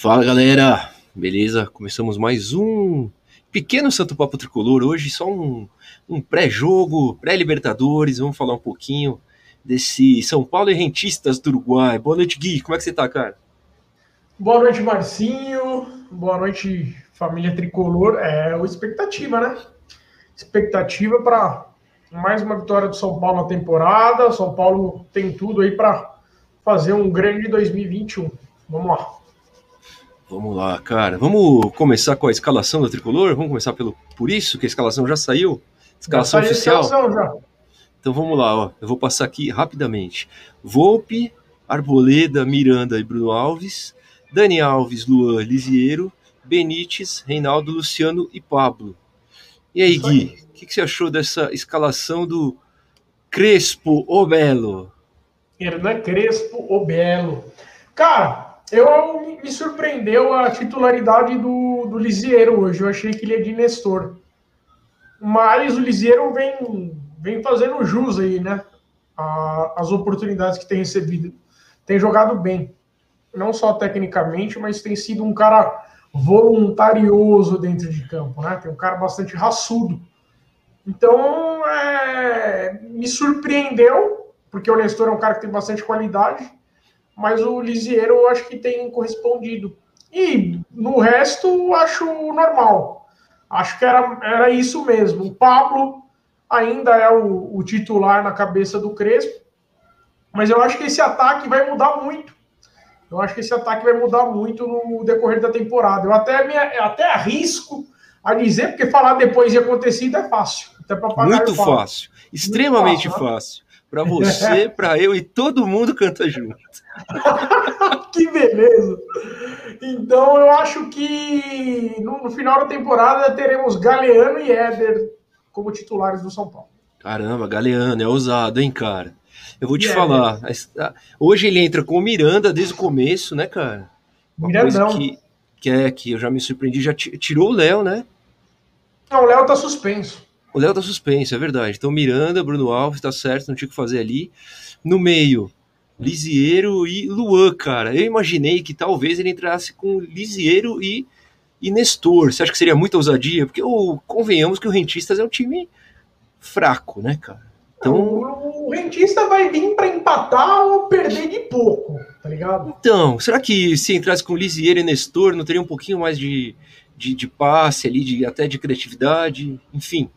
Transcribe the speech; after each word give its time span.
Fala 0.00 0.24
galera, 0.24 0.90
beleza? 1.14 1.66
Começamos 1.66 2.16
mais 2.16 2.54
um 2.54 3.10
pequeno 3.52 3.92
Santo 3.92 4.16
Papo 4.16 4.38
Tricolor. 4.38 4.82
Hoje 4.82 5.10
só 5.10 5.30
um, 5.30 5.68
um 6.08 6.22
pré-jogo, 6.22 7.16
pré-Libertadores. 7.16 8.16
Vamos 8.16 8.34
falar 8.34 8.54
um 8.54 8.58
pouquinho 8.58 9.20
desse 9.62 10.22
São 10.22 10.42
Paulo 10.42 10.70
e 10.70 10.74
Rentistas 10.74 11.38
do 11.38 11.50
Uruguai. 11.50 11.98
Boa 11.98 12.16
noite, 12.16 12.38
Gui. 12.38 12.62
Como 12.62 12.74
é 12.74 12.78
que 12.78 12.84
você 12.84 12.94
tá, 12.94 13.06
cara? 13.10 13.36
Boa 14.38 14.60
noite, 14.60 14.80
Marcinho. 14.80 15.86
Boa 16.10 16.38
noite, 16.38 16.96
família 17.12 17.54
Tricolor. 17.54 18.20
É 18.20 18.56
o 18.56 18.64
expectativa, 18.64 19.38
né? 19.38 19.58
Expectativa 20.34 21.20
para 21.20 21.66
mais 22.10 22.40
uma 22.40 22.58
vitória 22.58 22.88
do 22.88 22.96
São 22.96 23.20
Paulo 23.20 23.42
na 23.42 23.48
temporada. 23.48 24.32
São 24.32 24.54
Paulo 24.54 25.04
tem 25.12 25.30
tudo 25.30 25.60
aí 25.60 25.72
para 25.72 26.18
fazer 26.64 26.94
um 26.94 27.10
grande 27.10 27.48
2021. 27.48 28.30
Vamos 28.66 28.86
lá. 28.86 29.19
Vamos 30.30 30.56
lá, 30.56 30.78
cara. 30.78 31.18
Vamos 31.18 31.72
começar 31.74 32.14
com 32.14 32.28
a 32.28 32.30
escalação 32.30 32.80
do 32.80 32.88
tricolor? 32.88 33.34
Vamos 33.34 33.48
começar 33.48 33.72
pelo 33.72 33.96
por 34.16 34.30
isso, 34.30 34.60
que 34.60 34.66
a 34.66 34.68
escalação 34.68 35.04
já 35.04 35.16
saiu? 35.16 35.60
Escalação 36.00 36.40
já 36.40 36.46
oficial? 36.46 36.80
Escalação, 36.82 37.12
já. 37.12 37.34
Então 37.98 38.12
vamos 38.12 38.38
lá, 38.38 38.54
ó. 38.54 38.70
Eu 38.80 38.86
vou 38.86 38.96
passar 38.96 39.24
aqui 39.24 39.50
rapidamente. 39.50 40.28
Volpe, 40.62 41.32
Arboleda, 41.68 42.46
Miranda 42.46 42.96
e 42.96 43.02
Bruno 43.02 43.32
Alves, 43.32 43.92
Dani 44.32 44.60
Alves, 44.60 45.04
Luan, 45.04 45.42
Lisiero, 45.42 46.12
Benítez, 46.44 47.24
Reinaldo, 47.26 47.72
Luciano 47.72 48.30
e 48.32 48.40
Pablo. 48.40 48.96
E 49.74 49.82
aí, 49.82 49.98
Gui, 49.98 50.38
o 50.44 50.52
que, 50.52 50.64
que, 50.64 50.72
você 50.72 50.80
achou 50.80 51.10
dessa 51.10 51.52
escalação 51.52 52.24
do 52.24 52.56
Crespo 53.28 54.04
o 54.06 54.24
Belo? 54.24 54.92
Hernan 55.58 56.00
Crespo 56.02 56.66
o 56.68 56.86
Belo. 56.86 57.44
Cara, 57.96 58.49
eu 58.72 59.38
me 59.42 59.50
surpreendeu 59.50 60.32
a 60.32 60.50
titularidade 60.50 61.36
do, 61.36 61.86
do 61.86 61.98
Lisieiro 61.98 62.60
hoje. 62.60 62.82
Eu 62.82 62.88
achei 62.88 63.12
que 63.12 63.24
ele 63.24 63.34
é 63.34 63.40
de 63.40 63.52
Nestor. 63.52 64.16
Mas 65.20 65.76
o 65.76 65.80
Lisieiro 65.80 66.32
vem, 66.32 66.96
vem 67.18 67.42
fazendo 67.42 67.84
jus 67.84 68.18
aí, 68.18 68.38
né? 68.38 68.62
A, 69.16 69.74
as 69.76 69.90
oportunidades 69.90 70.58
que 70.58 70.68
tem 70.68 70.78
recebido. 70.78 71.34
Tem 71.84 71.98
jogado 71.98 72.36
bem. 72.36 72.74
Não 73.34 73.52
só 73.52 73.74
tecnicamente, 73.74 74.58
mas 74.58 74.82
tem 74.82 74.94
sido 74.94 75.24
um 75.24 75.34
cara 75.34 75.86
voluntarioso 76.12 77.58
dentro 77.58 77.90
de 77.90 78.06
campo, 78.08 78.40
né? 78.42 78.56
Tem 78.56 78.70
um 78.70 78.76
cara 78.76 78.96
bastante 78.96 79.36
raçudo. 79.36 80.00
Então, 80.86 81.66
é, 81.66 82.80
me 82.82 83.06
surpreendeu, 83.06 84.32
porque 84.50 84.70
o 84.70 84.76
Nestor 84.76 85.08
é 85.08 85.10
um 85.10 85.18
cara 85.18 85.34
que 85.34 85.42
tem 85.42 85.50
bastante 85.50 85.84
qualidade 85.84 86.50
mas 87.16 87.40
o 87.42 87.60
Lisiero 87.60 88.14
eu 88.14 88.28
acho 88.28 88.46
que 88.48 88.56
tem 88.56 88.90
correspondido. 88.90 89.76
E 90.12 90.60
no 90.70 90.98
resto, 90.98 91.74
acho 91.74 92.04
normal. 92.32 93.08
Acho 93.48 93.78
que 93.78 93.84
era, 93.84 94.18
era 94.22 94.50
isso 94.50 94.84
mesmo. 94.84 95.24
O 95.24 95.34
Pablo 95.34 96.02
ainda 96.48 96.96
é 96.96 97.10
o, 97.10 97.56
o 97.56 97.62
titular 97.62 98.22
na 98.22 98.32
cabeça 98.32 98.78
do 98.78 98.90
Crespo, 98.90 99.40
mas 100.32 100.50
eu 100.50 100.60
acho 100.60 100.78
que 100.78 100.84
esse 100.84 101.00
ataque 101.00 101.48
vai 101.48 101.70
mudar 101.70 102.02
muito. 102.02 102.34
Eu 103.10 103.20
acho 103.20 103.34
que 103.34 103.40
esse 103.40 103.52
ataque 103.52 103.84
vai 103.84 103.94
mudar 103.94 104.26
muito 104.26 104.66
no 104.66 105.04
decorrer 105.04 105.40
da 105.40 105.50
temporada. 105.50 106.06
Eu 106.06 106.12
até, 106.12 106.46
me, 106.46 106.56
até 106.56 107.12
arrisco 107.12 107.84
a 108.22 108.34
dizer, 108.34 108.68
porque 108.68 108.86
falar 108.86 109.14
depois 109.14 109.50
de 109.50 109.58
acontecido 109.58 110.16
é 110.16 110.28
fácil. 110.28 110.70
Muito 111.36 111.54
fácil. 111.54 112.10
Extremamente 112.32 113.08
Muito 113.08 113.18
fácil. 113.18 113.34
Fácil. 113.34 113.69
Para 113.90 114.04
você, 114.04 114.68
para 114.74 114.98
eu 114.98 115.14
e 115.14 115.20
todo 115.20 115.66
mundo 115.66 115.94
canta 115.94 116.28
junto. 116.28 116.56
que 118.12 118.30
beleza! 118.30 118.98
Então 119.82 120.36
eu 120.36 120.50
acho 120.50 120.88
que 120.90 121.96
no, 122.00 122.22
no, 122.22 122.30
final 122.30 122.60
da 122.60 122.66
temporada 122.66 123.34
teremos 123.34 123.76
Galeano 123.76 124.38
e 124.38 124.52
Éder 124.52 125.10
como 125.50 125.72
titulares 125.72 126.22
do 126.22 126.30
São 126.30 126.48
Paulo. 126.48 126.68
Caramba, 126.98 127.48
Galeano, 127.48 128.02
é 128.02 128.06
ousado, 128.06 128.60
hein, 128.60 128.70
cara? 128.70 129.14
Eu 129.60 129.66
vou 129.66 129.78
te 129.78 129.88
falar. 129.88 130.40
Éder. 130.44 130.94
Hoje 131.18 131.46
ele 131.46 131.60
entra 131.60 131.82
com 131.82 131.96
o 131.96 132.00
Miranda 132.00 132.52
desde 132.52 132.74
o 132.74 132.76
começo, 132.76 133.34
né, 133.34 133.46
cara? 133.46 133.90
Uma 134.38 134.48
Mirandão. 134.48 134.88
coisa 134.88 134.98
que, 134.98 135.18
que 135.60 135.70
é 135.70 135.90
que 135.90 136.12
eu 136.12 136.18
já 136.18 136.30
me 136.30 136.40
surpreendi, 136.40 136.80
já 136.80 136.94
tirou 136.94 137.50
o 137.50 137.54
Léo, 137.54 137.82
né? 137.82 138.04
Não, 139.10 139.24
o 139.24 139.26
Léo 139.26 139.44
tá 139.46 139.56
suspenso. 139.56 140.29
O 140.52 140.58
Léo 140.58 140.74
tá 140.74 140.82
suspenso, 140.82 141.34
é 141.34 141.38
verdade. 141.38 141.76
Então 141.76 141.90
Miranda, 141.90 142.42
Bruno 142.42 142.72
Alves, 142.72 143.00
tá 143.00 143.12
certo, 143.12 143.48
não 143.48 143.54
tinha 143.54 143.66
o 143.66 143.70
que 143.70 143.76
fazer 143.76 143.98
ali. 143.98 144.30
No 144.84 144.98
meio, 144.98 145.50
Lisiero 145.98 146.86
e 146.86 147.06
Luan, 147.06 147.54
cara. 147.54 147.94
Eu 147.94 148.04
imaginei 148.04 148.62
que 148.62 148.72
talvez 148.72 149.20
ele 149.20 149.30
entrasse 149.30 149.72
com 149.72 150.00
Lisiero 150.00 150.82
e, 150.82 151.06
e 151.60 151.70
Nestor. 151.70 152.32
Você 152.32 152.42
acha 152.42 152.52
que 152.52 152.58
seria 152.58 152.74
muita 152.74 152.96
ousadia? 152.96 153.46
Porque 153.46 153.62
oh, 153.62 154.00
convenhamos 154.06 154.58
que 154.58 154.66
o 154.66 154.70
Rentistas 154.70 155.18
é 155.18 155.24
um 155.24 155.28
time 155.28 155.68
fraco, 156.40 157.02
né, 157.02 157.18
cara? 157.20 157.50
Então, 157.76 157.94
o, 157.94 158.66
o 158.66 158.70
Rentista 158.70 159.26
vai 159.26 159.50
vir 159.50 159.74
para 159.74 159.88
empatar 159.88 160.66
ou 160.66 160.86
perder 160.86 161.28
de 161.28 161.40
pouco, 161.40 161.98
tá 162.22 162.28
ligado? 162.28 162.74
Então, 162.78 163.18
será 163.18 163.40
que 163.40 163.76
se 163.76 163.94
entrasse 163.94 164.22
com 164.22 164.36
Lisiero 164.36 164.80
e 164.80 164.82
Nestor, 164.82 165.34
não 165.34 165.44
teria 165.44 165.62
um 165.62 165.66
pouquinho 165.66 165.98
mais 165.98 166.18
de, 166.18 166.54
de, 166.96 167.14
de 167.14 167.26
passe 167.26 167.86
ali, 167.86 168.04
de, 168.04 168.26
até 168.26 168.46
de 168.46 168.58
criatividade? 168.58 169.58
Enfim, 169.72 170.10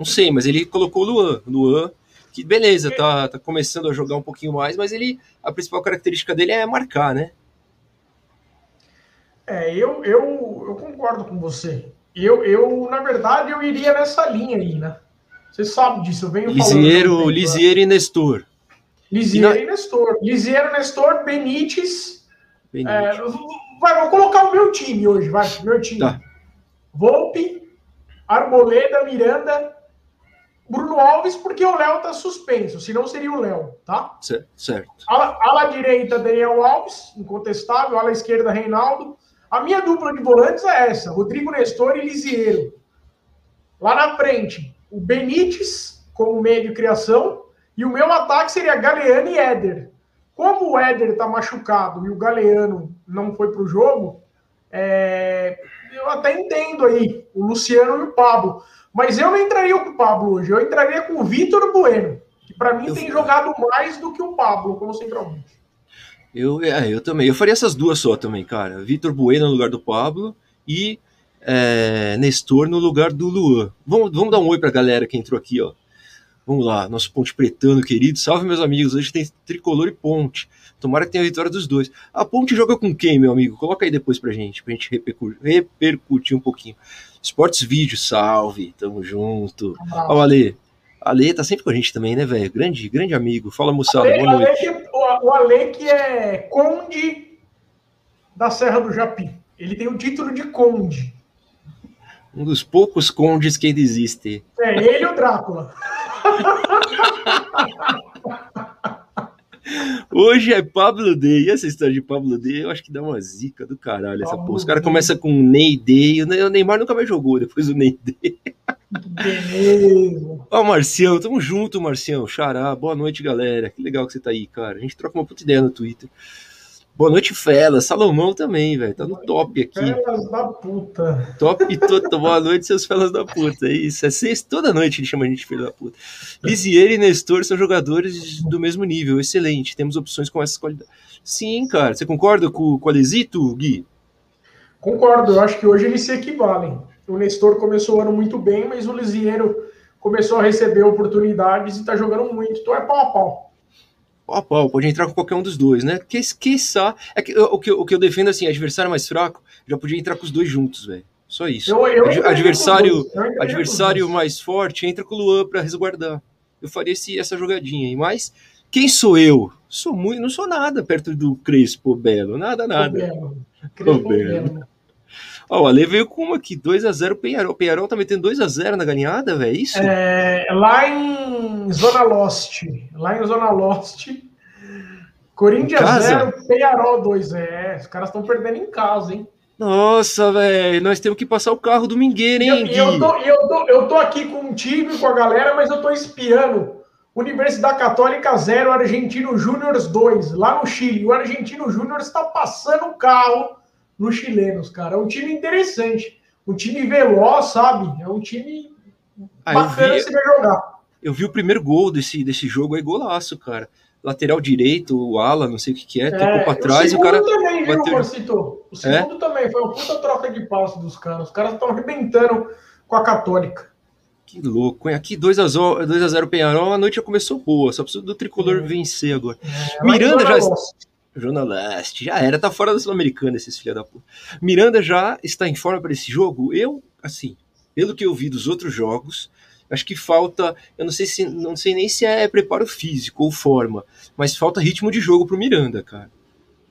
não 0.00 0.06
sei, 0.06 0.30
mas 0.30 0.46
ele 0.46 0.64
colocou 0.64 1.02
o 1.02 1.06
Luan. 1.06 1.42
Luan, 1.46 1.90
que 2.32 2.42
beleza, 2.42 2.90
tá, 2.90 3.28
tá 3.28 3.38
começando 3.38 3.86
a 3.90 3.92
jogar 3.92 4.16
um 4.16 4.22
pouquinho 4.22 4.54
mais, 4.54 4.74
mas 4.74 4.92
ele 4.92 5.20
a 5.42 5.52
principal 5.52 5.82
característica 5.82 6.34
dele 6.34 6.52
é 6.52 6.64
marcar, 6.64 7.14
né? 7.14 7.32
É, 9.46 9.74
eu, 9.76 10.02
eu, 10.02 10.64
eu 10.68 10.74
concordo 10.76 11.24
com 11.26 11.38
você. 11.38 11.92
Eu, 12.16 12.42
eu, 12.42 12.88
na 12.90 13.00
verdade, 13.00 13.50
eu 13.52 13.62
iria 13.62 13.92
nessa 13.92 14.30
linha 14.30 14.56
aí, 14.56 14.74
né? 14.74 14.96
Você 15.52 15.66
sabe 15.66 16.02
disso, 16.02 16.24
eu 16.24 16.30
venho 16.30 16.50
Lisieiro, 16.50 17.10
falando. 17.10 17.30
Lisieiro 17.30 17.80
e 17.80 17.86
Nestor. 17.86 18.46
Lisieiro 19.12 19.48
e, 19.48 19.54
na... 19.54 19.60
e 19.60 19.66
Nestor. 19.66 20.18
Lisieiro, 20.22 20.72
Nestor, 20.72 21.24
Benítez. 21.24 22.26
Benítez. 22.72 22.96
É, 22.96 23.20
vai, 23.78 24.00
vou 24.00 24.08
colocar 24.08 24.44
o 24.44 24.52
meu 24.52 24.72
time 24.72 25.06
hoje, 25.06 25.28
vai, 25.28 25.46
meu 25.62 25.78
time. 25.78 26.00
Tá. 26.00 26.18
Volpe, 26.94 27.68
Arboleda, 28.26 29.04
Miranda, 29.04 29.76
Bruno 30.70 31.00
Alves, 31.00 31.36
porque 31.36 31.64
o 31.64 31.76
Léo 31.76 32.00
tá 32.00 32.12
suspenso, 32.12 32.80
senão 32.80 33.04
seria 33.04 33.32
o 33.32 33.40
Léo, 33.40 33.74
tá? 33.84 34.16
Certo. 34.54 34.88
Ala, 35.08 35.36
ala 35.40 35.64
direita, 35.64 36.16
Daniel 36.16 36.64
Alves, 36.64 37.12
incontestável, 37.16 37.98
ala 37.98 38.12
esquerda, 38.12 38.52
Reinaldo. 38.52 39.18
A 39.50 39.60
minha 39.62 39.80
dupla 39.80 40.12
de 40.12 40.22
volantes 40.22 40.62
é 40.62 40.90
essa: 40.90 41.10
Rodrigo 41.10 41.50
Nestor 41.50 41.96
e 41.96 42.02
Lisieiro. 42.02 42.72
Lá 43.80 43.96
na 43.96 44.16
frente, 44.16 44.72
o 44.88 45.00
Benítez, 45.00 46.06
como 46.14 46.40
meio 46.40 46.68
de 46.68 46.72
criação, 46.72 47.46
e 47.76 47.84
o 47.84 47.90
meu 47.90 48.10
ataque 48.12 48.52
seria 48.52 48.76
Galeano 48.76 49.28
e 49.28 49.38
Éder. 49.38 49.90
Como 50.36 50.70
o 50.70 50.78
Éder 50.78 51.16
tá 51.16 51.26
machucado 51.26 52.06
e 52.06 52.10
o 52.10 52.16
Galeano 52.16 52.94
não 53.08 53.34
foi 53.34 53.50
pro 53.50 53.66
jogo, 53.66 54.22
é... 54.70 55.58
eu 55.92 56.08
até 56.08 56.38
entendo 56.40 56.86
aí 56.86 57.19
o 57.34 57.46
Luciano 57.46 58.04
e 58.04 58.08
o 58.08 58.12
Pablo. 58.12 58.62
Mas 58.92 59.18
eu 59.18 59.30
não 59.30 59.36
entraria 59.36 59.78
com 59.78 59.90
o 59.90 59.96
Pablo 59.96 60.34
hoje, 60.34 60.50
eu 60.50 60.60
entraria 60.60 61.02
com 61.02 61.20
o 61.20 61.24
Vitor 61.24 61.72
Bueno, 61.72 62.20
que 62.46 62.54
para 62.54 62.74
mim 62.74 62.88
eu 62.88 62.94
tem 62.94 63.10
jogado 63.10 63.54
mais 63.70 63.98
do 63.98 64.12
que 64.12 64.22
o 64.22 64.32
Pablo 64.32 64.76
como 64.76 64.92
centralmente. 64.92 65.60
Eu, 66.34 66.62
é, 66.62 66.92
eu 66.92 67.00
também. 67.00 67.26
Eu 67.26 67.34
faria 67.34 67.52
essas 67.52 67.74
duas 67.74 67.98
só 67.98 68.16
também, 68.16 68.44
cara. 68.44 68.82
Vitor 68.84 69.12
Bueno 69.12 69.46
no 69.46 69.52
lugar 69.52 69.68
do 69.68 69.80
Pablo 69.80 70.34
e 70.66 70.98
é, 71.40 72.16
Nestor 72.18 72.68
no 72.68 72.78
lugar 72.78 73.12
do 73.12 73.28
Luan. 73.28 73.72
Vamos, 73.86 74.12
vamos 74.12 74.30
dar 74.30 74.38
um 74.38 74.46
oi 74.48 74.58
pra 74.58 74.70
galera 74.70 75.06
que 75.06 75.16
entrou 75.16 75.38
aqui, 75.38 75.60
ó. 75.60 75.72
Vamos 76.46 76.64
lá, 76.64 76.88
nosso 76.88 77.12
Ponte 77.12 77.34
Pretano 77.34 77.80
querido. 77.80 78.18
Salve, 78.18 78.46
meus 78.46 78.60
amigos. 78.60 78.94
Hoje 78.94 79.12
tem 79.12 79.28
Tricolor 79.46 79.88
e 79.88 79.92
Ponte. 79.92 80.48
Tomara 80.80 81.04
que 81.04 81.12
tenha 81.12 81.22
a 81.22 81.26
vitória 81.26 81.50
dos 81.50 81.66
dois. 81.66 81.90
A 82.12 82.24
Ponte 82.24 82.56
joga 82.56 82.76
com 82.76 82.94
quem, 82.94 83.18
meu 83.18 83.32
amigo? 83.32 83.56
Coloca 83.56 83.84
aí 83.84 83.90
depois 83.90 84.18
pra 84.18 84.32
gente, 84.32 84.62
pra 84.62 84.72
gente 84.72 84.90
repercutir 85.42 86.36
um 86.36 86.40
pouquinho. 86.40 86.74
Esportes 87.22 87.62
Vídeo, 87.62 87.96
salve, 87.96 88.74
tamo 88.78 89.02
junto. 89.02 89.74
Ó, 89.92 90.16
o 90.16 90.20
Ale. 90.20 90.56
Ale 91.00 91.32
tá 91.32 91.42
sempre 91.42 91.64
com 91.64 91.70
a 91.70 91.74
gente 91.74 91.92
também, 91.92 92.14
né, 92.14 92.26
velho? 92.26 92.52
Grande, 92.52 92.88
grande 92.88 93.14
amigo. 93.14 93.50
Fala, 93.50 93.72
moçada, 93.72 94.08
Ale, 94.08 94.18
boa 94.18 94.32
noite. 94.34 94.68
Ale, 94.68 94.88
o 95.22 95.30
Ale 95.30 95.66
que 95.68 95.88
é 95.88 96.38
conde 96.50 97.38
da 98.34 98.50
Serra 98.50 98.80
do 98.80 98.92
Japi. 98.92 99.30
Ele 99.58 99.76
tem 99.76 99.88
o 99.88 99.98
título 99.98 100.32
de 100.32 100.44
conde. 100.44 101.14
Um 102.34 102.44
dos 102.44 102.62
poucos 102.62 103.10
condes 103.10 103.56
que 103.56 103.66
ainda 103.66 103.80
existe. 103.80 104.42
É, 104.60 104.76
ele 104.76 105.02
e 105.02 105.06
o 105.06 105.14
Drácula. 105.14 105.74
Hoje 110.12 110.52
é 110.52 110.62
Pablo 110.62 111.14
Day. 111.14 111.44
E 111.44 111.50
essa 111.50 111.66
história 111.66 111.94
de 111.94 112.02
Pablo 112.02 112.38
Day, 112.38 112.62
eu 112.62 112.70
acho 112.70 112.82
que 112.82 112.92
dá 112.92 113.02
uma 113.02 113.20
zica 113.20 113.66
do 113.66 113.76
caralho. 113.76 114.22
Essa 114.22 114.36
porra. 114.36 114.52
Os 114.52 114.64
caras 114.64 114.82
começam 114.82 115.16
com 115.16 115.32
Ney 115.32 115.76
Day. 115.78 116.22
O 116.22 116.26
Neymar 116.50 116.78
nunca 116.78 116.94
mais 116.94 117.08
jogou 117.08 117.38
depois 117.38 117.66
do 117.66 117.74
Ney 117.74 117.98
Day. 118.04 118.38
Beleza. 118.90 120.40
Ó, 120.50 120.64
Marcião, 120.64 121.20
tamo 121.20 121.40
junto, 121.40 121.80
Marcião. 121.80 122.26
Xará, 122.26 122.74
boa 122.74 122.94
noite, 122.96 123.22
galera. 123.22 123.70
Que 123.70 123.82
legal 123.82 124.06
que 124.06 124.12
você 124.12 124.20
tá 124.20 124.30
aí, 124.30 124.46
cara. 124.46 124.78
A 124.78 124.80
gente 124.80 124.96
troca 124.96 125.18
uma 125.18 125.24
puta 125.24 125.42
ideia 125.42 125.62
no 125.62 125.70
Twitter. 125.70 126.08
Boa 126.96 127.10
noite, 127.10 127.34
Fela. 127.34 127.80
Salomão 127.80 128.34
também, 128.34 128.76
velho. 128.76 128.94
Tá 128.94 129.06
no 129.06 129.16
top 129.16 129.62
aqui. 129.62 129.94
Felas 129.94 130.30
da 130.30 130.44
puta. 130.48 131.36
Top 131.38 131.78
todo. 131.78 132.10
Boa 132.20 132.40
noite, 132.40 132.66
seus 132.66 132.84
felas 132.84 133.10
da 133.10 133.24
puta. 133.24 133.66
É 133.66 133.72
isso. 133.72 134.04
É 134.04 134.10
sexta, 134.10 134.48
toda 134.50 134.74
noite 134.74 135.00
ele 135.00 135.06
chama 135.06 135.24
a 135.24 135.28
gente 135.28 135.38
de 135.38 135.46
filho 135.46 135.64
da 135.64 135.72
puta. 135.72 135.96
Lisier 136.44 136.90
e 136.90 136.98
Nestor 136.98 137.44
são 137.44 137.56
jogadores 137.56 138.42
do 138.42 138.60
mesmo 138.60 138.84
nível. 138.84 139.18
Excelente. 139.18 139.76
Temos 139.76 139.96
opções 139.96 140.28
com 140.28 140.42
essas 140.42 140.58
qualidades. 140.58 140.92
Sim, 141.24 141.66
cara. 141.68 141.94
Você 141.94 142.04
concorda 142.04 142.50
com, 142.50 142.78
com 142.78 142.88
o 142.88 142.90
Alesito, 142.90 143.54
Gui? 143.54 143.86
Concordo. 144.78 145.32
Eu 145.32 145.40
acho 145.40 145.58
que 145.58 145.66
hoje 145.66 145.86
eles 145.86 146.02
se 146.02 146.12
equivalem. 146.12 146.78
O 147.08 147.16
Nestor 147.16 147.56
começou 147.56 147.96
o 147.96 148.00
ano 148.02 148.12
muito 148.12 148.38
bem, 148.38 148.68
mas 148.68 148.86
o 148.86 148.92
Lisiero 148.92 149.56
começou 149.98 150.38
a 150.38 150.42
receber 150.42 150.82
oportunidades 150.82 151.78
e 151.78 151.84
tá 151.84 151.96
jogando 151.96 152.32
muito. 152.32 152.60
Então 152.60 152.74
é 152.74 152.80
pau 152.82 152.96
a 152.96 153.06
pau 153.06 153.49
pau 154.30 154.38
a 154.38 154.42
pau, 154.42 154.70
pode 154.70 154.86
entrar 154.86 155.06
com 155.06 155.12
qualquer 155.12 155.34
um 155.34 155.42
dos 155.42 155.56
dois, 155.56 155.82
né? 155.82 155.98
Que 156.08 156.18
esqueça. 156.18 156.94
É 157.14 157.22
que, 157.22 157.36
o, 157.36 157.58
que, 157.58 157.72
o 157.72 157.84
que 157.84 157.94
eu 157.94 157.98
defendo 157.98 158.28
assim, 158.28 158.46
adversário 158.46 158.90
mais 158.90 159.06
fraco, 159.08 159.42
já 159.66 159.76
podia 159.76 159.98
entrar 159.98 160.16
com 160.16 160.24
os 160.24 160.30
dois 160.30 160.48
juntos, 160.48 160.86
velho. 160.86 161.04
Só 161.26 161.48
isso. 161.48 161.70
Eu, 161.70 161.86
eu 161.86 162.26
adversário 162.26 163.06
adversário 163.40 164.08
mais 164.08 164.40
forte 164.40 164.86
entra 164.86 165.04
com 165.04 165.14
o 165.14 165.18
Luan 165.18 165.46
para 165.46 165.60
resguardar. 165.60 166.22
Eu 166.60 166.68
faria 166.68 166.92
esse, 166.92 167.18
essa 167.18 167.36
jogadinha 167.36 167.88
aí, 167.88 167.96
mas 167.96 168.32
quem 168.70 168.88
sou 168.88 169.16
eu? 169.16 169.52
Sou 169.68 169.94
muito, 169.94 170.20
não 170.20 170.28
sou 170.28 170.48
nada 170.48 170.82
perto 170.82 171.14
do 171.14 171.36
Crespo 171.36 171.94
Belo, 171.94 172.36
nada, 172.36 172.66
nada. 172.66 173.12
Crespo 173.74 174.08
Belo. 174.08 174.66
Ó, 175.50 175.62
o 175.62 175.66
Ale 175.66 175.84
veio 175.84 176.06
com 176.06 176.22
uma 176.22 176.36
aqui, 176.36 176.56
2x0 176.56 177.16
Penharol. 177.16 177.52
Penharol 177.52 177.88
tá 177.88 177.96
metendo 177.96 178.30
2x0 178.30 178.76
na 178.76 178.84
galinhada, 178.84 179.34
velho? 179.34 179.50
É 179.50 179.60
isso? 179.60 179.78
É, 179.80 180.46
lá 180.52 180.88
em 180.88 181.72
Zona 181.72 182.02
Lost. 182.04 182.62
Lá 182.94 183.18
em 183.18 183.26
Zona 183.26 183.50
Lost. 183.50 184.10
Corinthians 185.34 186.04
0, 186.04 186.46
Penharol 186.46 187.02
2. 187.02 187.32
É, 187.32 187.78
os 187.80 187.88
caras 187.88 188.10
estão 188.10 188.22
perdendo 188.22 188.58
em 188.58 188.70
casa, 188.70 189.12
hein? 189.12 189.26
Nossa, 189.58 190.30
velho, 190.32 190.82
nós 190.82 191.00
temos 191.00 191.18
que 191.18 191.26
passar 191.26 191.50
o 191.50 191.56
carro 191.56 191.88
do 191.88 191.96
Mingueira, 191.96 192.44
hein? 192.44 192.66
E 192.66 192.78
eu, 192.78 192.92
eu, 192.92 192.98
tô, 193.00 193.16
eu, 193.16 193.48
tô, 193.48 193.68
eu 193.68 193.88
tô 193.88 193.96
aqui 193.96 194.26
contigo 194.26 194.94
e 194.94 194.98
com 194.98 195.06
a 195.06 195.12
galera, 195.12 195.54
mas 195.56 195.68
eu 195.68 195.82
tô 195.82 195.90
espiando. 195.90 196.76
Universidade 197.12 197.78
Católica 197.78 198.36
0, 198.36 198.70
Argentino 198.70 199.36
Júnior 199.36 199.72
2, 199.72 200.32
lá 200.32 200.60
no 200.60 200.66
Chile. 200.66 201.04
O 201.04 201.12
Argentino 201.12 201.68
Júnior 201.70 201.98
está 201.98 202.22
passando 202.22 202.86
o 202.86 202.94
carro 202.94 203.59
nos 204.00 204.16
chilenos, 204.16 204.70
cara. 204.70 204.96
É 204.96 204.98
um 204.98 205.06
time 205.06 205.30
interessante. 205.30 206.18
Um 206.46 206.54
time 206.54 206.86
veloz, 206.86 207.46
sabe? 207.46 208.02
É 208.02 208.08
um 208.08 208.18
time 208.18 208.72
ah, 209.44 209.52
bacana 209.52 209.94
vi, 209.94 210.00
você 210.00 210.10
ver 210.10 210.22
jogar. 210.36 210.80
Eu 211.02 211.12
vi 211.12 211.24
o 211.26 211.30
primeiro 211.30 211.62
gol 211.62 211.92
desse, 211.92 212.24
desse 212.24 212.48
jogo 212.48 212.74
aí, 212.74 212.82
golaço, 212.82 213.38
cara. 213.38 213.68
Lateral 214.02 214.40
direito, 214.40 214.98
o 214.98 215.18
ala, 215.18 215.46
não 215.46 215.58
sei 215.58 215.74
o 215.74 215.76
que, 215.76 215.86
que 215.86 216.00
é, 216.00 216.06
é 216.06 216.10
tocou 216.10 216.44
pra 216.44 216.54
trás 216.54 216.92
o 216.92 216.96
e 216.96 216.98
o 216.98 217.02
cara. 217.02 217.22
também, 217.22 217.64
viu, 217.64 217.76
bateu... 217.76 217.92
Marcito? 217.92 218.34
O 218.34 218.68
é? 218.72 218.76
segundo 218.76 219.16
é? 219.16 219.18
também, 219.18 219.52
foi 219.52 219.60
uma 219.60 219.74
puta 219.74 219.98
troca 219.98 220.30
de 220.30 220.46
passo 220.46 220.80
dos 220.80 220.96
caras. 220.96 221.28
Os 221.28 221.30
caras 221.30 221.52
estão 221.52 221.68
arrebentando 221.68 222.48
com 222.88 222.96
a 222.96 223.04
Católica. 223.04 223.70
Que 224.24 224.40
louco, 224.40 224.88
hein? 224.88 224.94
Aqui 224.94 225.16
2x0 225.16 226.26
Penharol, 226.28 226.72
a 226.72 226.78
noite 226.78 226.96
já 226.96 227.02
começou 227.02 227.38
boa, 227.38 227.72
só 227.72 227.82
precisa 227.82 228.02
do 228.02 228.14
tricolor 228.14 228.58
é. 228.58 228.60
vencer 228.60 229.14
agora. 229.14 229.36
É, 229.42 229.84
Miranda 229.84 230.24
já. 230.24 230.38
Jornalista, 231.14 232.04
já 232.04 232.18
era, 232.18 232.38
tá 232.38 232.50
fora 232.50 232.72
da 232.72 232.78
Sul-Americana 232.78 233.36
esses 233.36 233.58
filha 233.58 233.74
da 233.74 233.84
puta. 233.84 234.04
Miranda 234.40 234.82
já 234.82 235.18
está 235.22 235.48
em 235.48 235.54
forma 235.54 235.80
para 235.80 235.92
esse 235.92 236.10
jogo? 236.10 236.54
Eu, 236.54 236.82
assim, 237.02 237.36
pelo 237.74 237.94
que 237.94 238.04
eu 238.04 238.14
vi 238.14 238.28
dos 238.28 238.46
outros 238.46 238.72
jogos, 238.72 239.30
acho 239.68 239.84
que 239.84 239.96
falta, 239.96 240.54
eu 240.78 240.84
não 240.84 240.92
sei 240.92 241.06
se 241.06 241.24
não 241.24 241.56
sei 241.56 241.74
nem 241.74 241.88
se 241.88 242.04
é 242.04 242.26
preparo 242.28 242.66
físico 242.66 243.24
ou 243.24 243.32
forma, 243.32 243.84
mas 244.16 244.36
falta 244.36 244.60
ritmo 244.60 244.90
de 244.90 245.00
jogo 245.00 245.26
pro 245.26 245.38
Miranda, 245.38 245.82
cara. 245.82 246.10